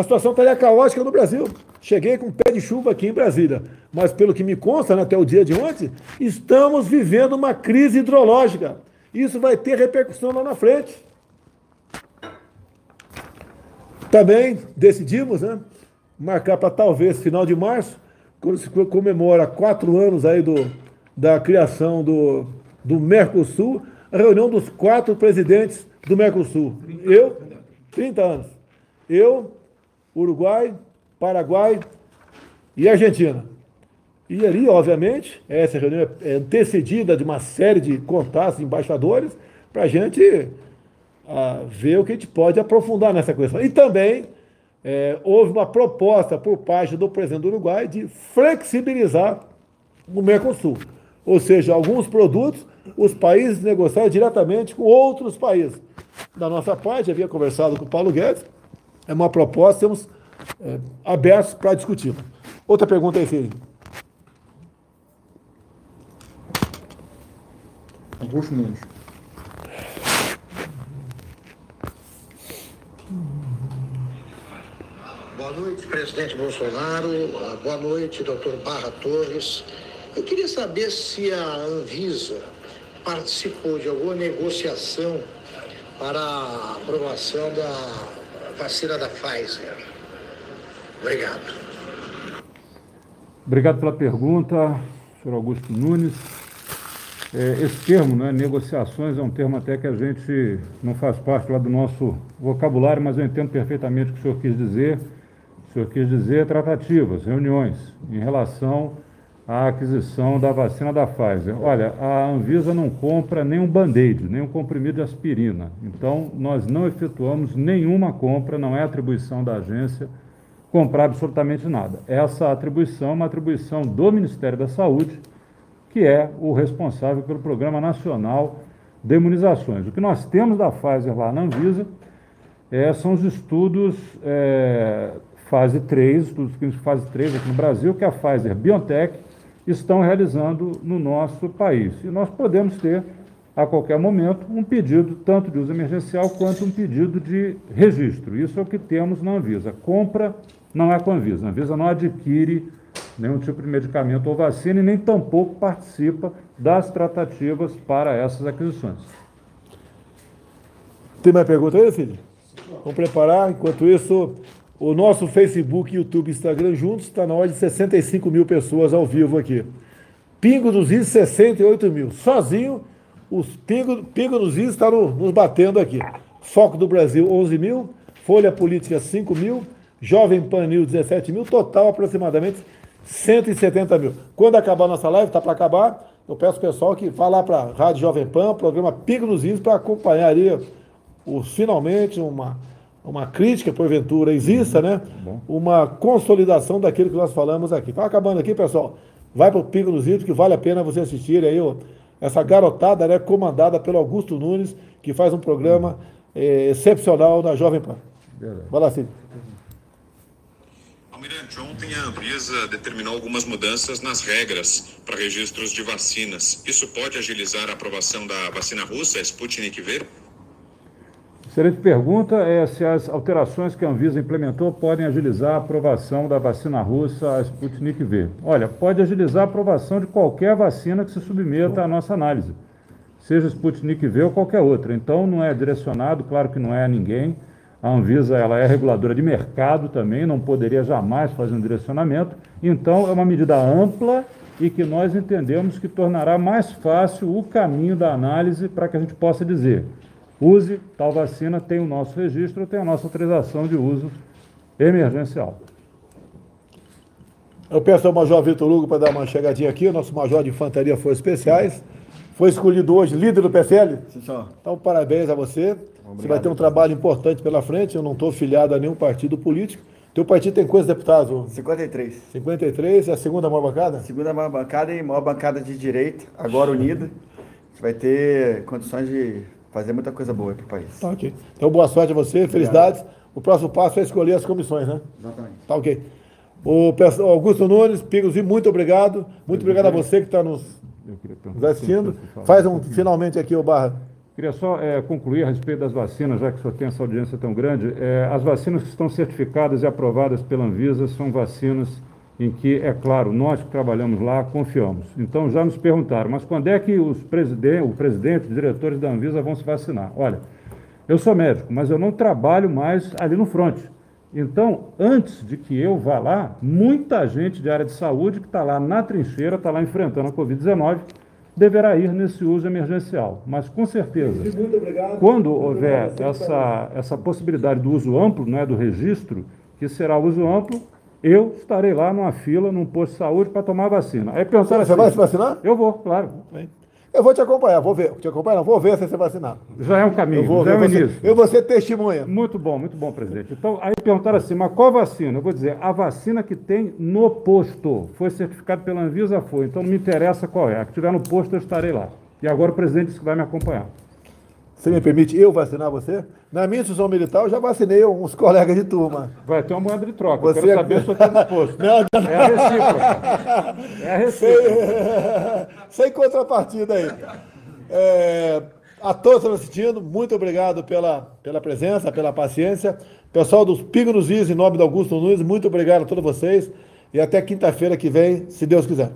[0.00, 1.46] a situação estaria caótica no Brasil.
[1.80, 3.62] Cheguei com pé de chuva aqui em Brasília.
[3.92, 7.98] Mas, pelo que me consta, né, até o dia de ontem, estamos vivendo uma crise
[7.98, 8.76] hidrológica.
[9.12, 10.96] Isso vai ter repercussão lá na frente.
[14.10, 15.58] Também decidimos né,
[16.18, 17.98] marcar para talvez final de março,
[18.40, 20.70] quando se comemora quatro anos aí do,
[21.16, 22.46] da criação do,
[22.82, 26.76] do Mercosul, a reunião dos quatro presidentes do Mercosul.
[27.04, 27.36] Eu,
[27.92, 28.46] 30 anos.
[29.08, 29.59] Eu,
[30.14, 30.74] Uruguai,
[31.18, 31.80] Paraguai
[32.76, 33.44] e Argentina.
[34.28, 39.36] E ali, obviamente, essa reunião é antecedida de uma série de contatos, embaixadores,
[39.72, 40.48] para a gente
[41.26, 43.60] uh, ver o que a gente pode aprofundar nessa questão.
[43.60, 44.26] E também
[44.84, 49.40] é, houve uma proposta por parte do presidente do Uruguai de flexibilizar
[50.12, 50.76] o Mercosul.
[51.24, 55.80] Ou seja, alguns produtos os países negociaram diretamente com outros países.
[56.34, 58.44] Da nossa parte, havia conversado com o Paulo Guedes,
[59.10, 60.08] é uma proposta, temos
[60.60, 62.14] é, abertos para discutir.
[62.64, 63.50] Outra pergunta aí, filho.
[68.20, 68.78] Augusto Nunes.
[75.36, 77.08] Boa noite, presidente Bolsonaro.
[77.64, 79.64] Boa noite, doutor Barra Torres.
[80.14, 82.40] Eu queria saber se a Anvisa
[83.04, 85.20] participou de alguma negociação
[85.98, 88.19] para a aprovação da
[88.60, 89.74] vacina da Pfizer.
[91.00, 91.54] Obrigado.
[93.46, 94.78] Obrigado pela pergunta,
[95.22, 96.12] senhor Augusto Nunes.
[97.34, 101.50] É, esse termo, né, negociações, é um termo até que a gente não faz parte
[101.50, 104.98] lá do nosso vocabulário, mas eu entendo perfeitamente o que o senhor quis dizer.
[105.68, 107.76] O senhor quis dizer tratativas, reuniões,
[108.10, 108.98] em relação
[109.50, 111.60] à aquisição da vacina da Pfizer.
[111.60, 115.72] Olha, a Anvisa não compra nem um band-aid, nem um comprimido de aspirina.
[115.82, 120.08] Então, nós não efetuamos nenhuma compra, não é atribuição da agência
[120.70, 121.98] comprar absolutamente nada.
[122.06, 125.18] Essa atribuição é uma atribuição do Ministério da Saúde,
[125.88, 128.60] que é o responsável pelo Programa Nacional
[129.02, 129.84] de Imunizações.
[129.84, 131.88] O que nós temos da Pfizer lá na Anvisa
[132.70, 135.10] é, são os estudos é,
[135.48, 139.29] fase 3, estudos clínicos fase 3 aqui no Brasil, que a Pfizer BioNTech
[139.70, 141.92] estão realizando no nosso país.
[142.04, 143.02] E nós podemos ter,
[143.54, 148.36] a qualquer momento, um pedido tanto de uso emergencial quanto um pedido de registro.
[148.36, 149.72] Isso é o que temos na Anvisa.
[149.72, 150.34] Compra
[150.72, 151.46] não é com a Anvisa.
[151.46, 152.70] A Anvisa não adquire
[153.18, 158.98] nenhum tipo de medicamento ou vacina e nem tampouco participa das tratativas para essas aquisições.
[161.22, 162.18] Tem mais pergunta aí, filho?
[162.82, 163.50] Vamos preparar.
[163.50, 164.36] Enquanto isso,
[164.80, 169.36] o nosso Facebook, YouTube Instagram juntos está na ordem de 65 mil pessoas ao vivo
[169.36, 169.62] aqui.
[170.40, 172.10] Pingo dos Is, 68 mil.
[172.10, 172.82] Sozinho,
[173.30, 175.98] os Pingo, Pingo dos Is está no, nos batendo aqui.
[176.40, 177.90] Foco do Brasil, 11 mil.
[178.24, 179.66] Folha Política, 5 mil.
[180.00, 181.44] Jovem Pan News, 17 mil.
[181.44, 182.64] Total, aproximadamente
[183.04, 184.14] 170 mil.
[184.34, 187.42] Quando acabar a nossa live, está para acabar, eu peço ao pessoal que vá lá
[187.42, 190.58] para a Rádio Jovem Pan, programa Pico nos Is, para acompanhar ali
[191.26, 192.56] o, finalmente uma,
[193.04, 195.00] uma crítica, porventura, exista, né?
[195.48, 197.90] Uma consolidação daquilo que nós falamos aqui.
[197.90, 198.98] Está acabando aqui, pessoal.
[199.34, 201.76] Vai para o Pico nos Is, que vale a pena você assistir aí, ó,
[202.20, 205.98] essa garotada, né, comandada pelo Augusto Nunes, que faz um programa
[206.34, 207.96] é, excepcional na Jovem Pan.
[208.70, 209.08] Vai lá, Cid.
[211.12, 216.62] Almirante, ontem a Anvisa determinou algumas mudanças nas regras para registros de vacinas.
[216.66, 220.02] Isso pode agilizar a aprovação da vacina russa, Sputnik V?
[221.50, 226.38] Excelente pergunta é se as alterações que a Anvisa implementou podem agilizar a aprovação da
[226.38, 228.28] vacina russa, a Sputnik V.
[228.44, 232.54] Olha, pode agilizar a aprovação de qualquer vacina que se submeta à nossa análise,
[233.18, 234.94] seja Sputnik V ou qualquer outra.
[234.94, 237.34] Então, não é direcionado, claro que não é a ninguém,
[237.82, 242.36] a Anvisa ela é reguladora de mercado também, não poderia jamais fazer um direcionamento.
[242.62, 244.24] Então, é uma medida ampla
[244.60, 249.00] e que nós entendemos que tornará mais fácil o caminho da análise para que a
[249.00, 249.84] gente possa dizer:
[250.40, 254.10] use tal vacina, tem o nosso registro, tem a nossa autorização de uso
[254.78, 255.58] emergencial.
[257.70, 260.50] Eu peço ao Major Vitor Hugo para dar uma chegadinha aqui, o nosso Major de
[260.50, 261.84] Infantaria Forças Especiais.
[262.34, 263.98] Foi escolhido hoje líder do PSL?
[264.08, 264.48] Sim, senhor.
[264.60, 265.72] Então, parabéns a você.
[265.72, 267.94] Obrigado, você vai ter um trabalho importante pela frente.
[267.94, 269.84] Eu não estou filiado a nenhum partido político.
[270.12, 271.52] Teu partido tem quantos deputados?
[271.52, 272.14] 53.
[272.32, 274.00] 53, é a segunda maior bancada?
[274.00, 277.04] Segunda maior bancada e maior bancada de direita, agora unida.
[277.04, 281.00] A gente vai ter condições de fazer muita coisa boa para o país.
[281.00, 281.32] Tá ok.
[281.56, 283.00] Então, boa sorte a você, felicidades.
[283.00, 283.20] Obrigado.
[283.34, 285.00] O próximo passo é escolher as comissões, né?
[285.18, 285.54] Exatamente.
[285.66, 286.02] Tá ok.
[286.64, 289.24] O Augusto Nunes, Pigozinho, muito obrigado.
[289.46, 290.82] Muito obrigado a você que está nos,
[291.44, 292.14] nos assistindo.
[292.44, 293.94] Faz um, finalmente aqui o Barra.
[294.34, 297.54] Queria só é, concluir a respeito das vacinas, já que só tem essa audiência tão
[297.54, 297.94] grande.
[297.98, 301.88] É, as vacinas que estão certificadas e aprovadas pela Anvisa são vacinas
[302.40, 305.06] em que, é claro, nós que trabalhamos lá confiamos.
[305.18, 309.10] Então já nos perguntaram, mas quando é que os presidente, o presidente, os diretores da
[309.10, 310.10] Anvisa vão se vacinar?
[310.16, 310.40] Olha,
[311.06, 313.86] eu sou médico, mas eu não trabalho mais ali no fronte.
[314.32, 318.62] Então, antes de que eu vá lá, muita gente de área de saúde que está
[318.62, 321.00] lá na trincheira, está lá enfrentando a Covid-19,
[321.54, 323.42] deverá ir nesse uso emergencial.
[323.44, 324.44] Mas, com certeza,
[325.18, 329.44] quando houver essa, essa possibilidade do uso amplo, né, do registro,
[329.78, 330.80] que será uso amplo,
[331.22, 334.32] eu estarei lá numa fila, num posto de saúde, para tomar vacina.
[334.34, 335.58] Aí pensaram Você assim, vai se vacinar?
[335.62, 336.30] Eu vou, claro.
[337.12, 338.12] Eu vou te acompanhar, vou ver.
[338.12, 339.58] Te acompanhar, não, vou ver se você vacinar.
[339.80, 341.20] Já é um caminho, eu vou, já é um você, início.
[341.22, 342.24] Eu vou ser testemunha.
[342.24, 343.52] Muito bom, muito bom, presidente.
[343.52, 345.38] Então, aí perguntaram assim, mas qual vacina?
[345.38, 348.08] Eu vou dizer, a vacina que tem no posto.
[348.14, 349.40] Foi certificado pela Anvisa?
[349.40, 349.66] Foi.
[349.66, 350.80] Então não me interessa qual é.
[350.80, 352.08] A que tiver no posto, eu estarei lá.
[352.40, 353.86] E agora o presidente disse que vai me acompanhar.
[354.80, 356.24] Você me permite eu vacinar você?
[356.50, 359.30] Na minha instituição militar, eu já vacinei uns colegas de turma.
[359.46, 360.42] Vai ter uma moeda de troca.
[360.42, 361.78] Você eu quero saber se você está disposto.
[361.78, 363.76] Não, não, É a recíproca.
[364.02, 365.68] É a recíproca.
[365.90, 367.10] Sem, sem contrapartida aí.
[367.90, 368.62] É,
[369.02, 372.96] a todos que estão assistindo, muito obrigado pela, pela presença, pela paciência.
[373.30, 376.70] Pessoal dos Pingo nos Is, em nome do Augusto Nunes, muito obrigado a todos vocês.
[377.12, 379.10] E até quinta-feira que vem, se Deus quiser.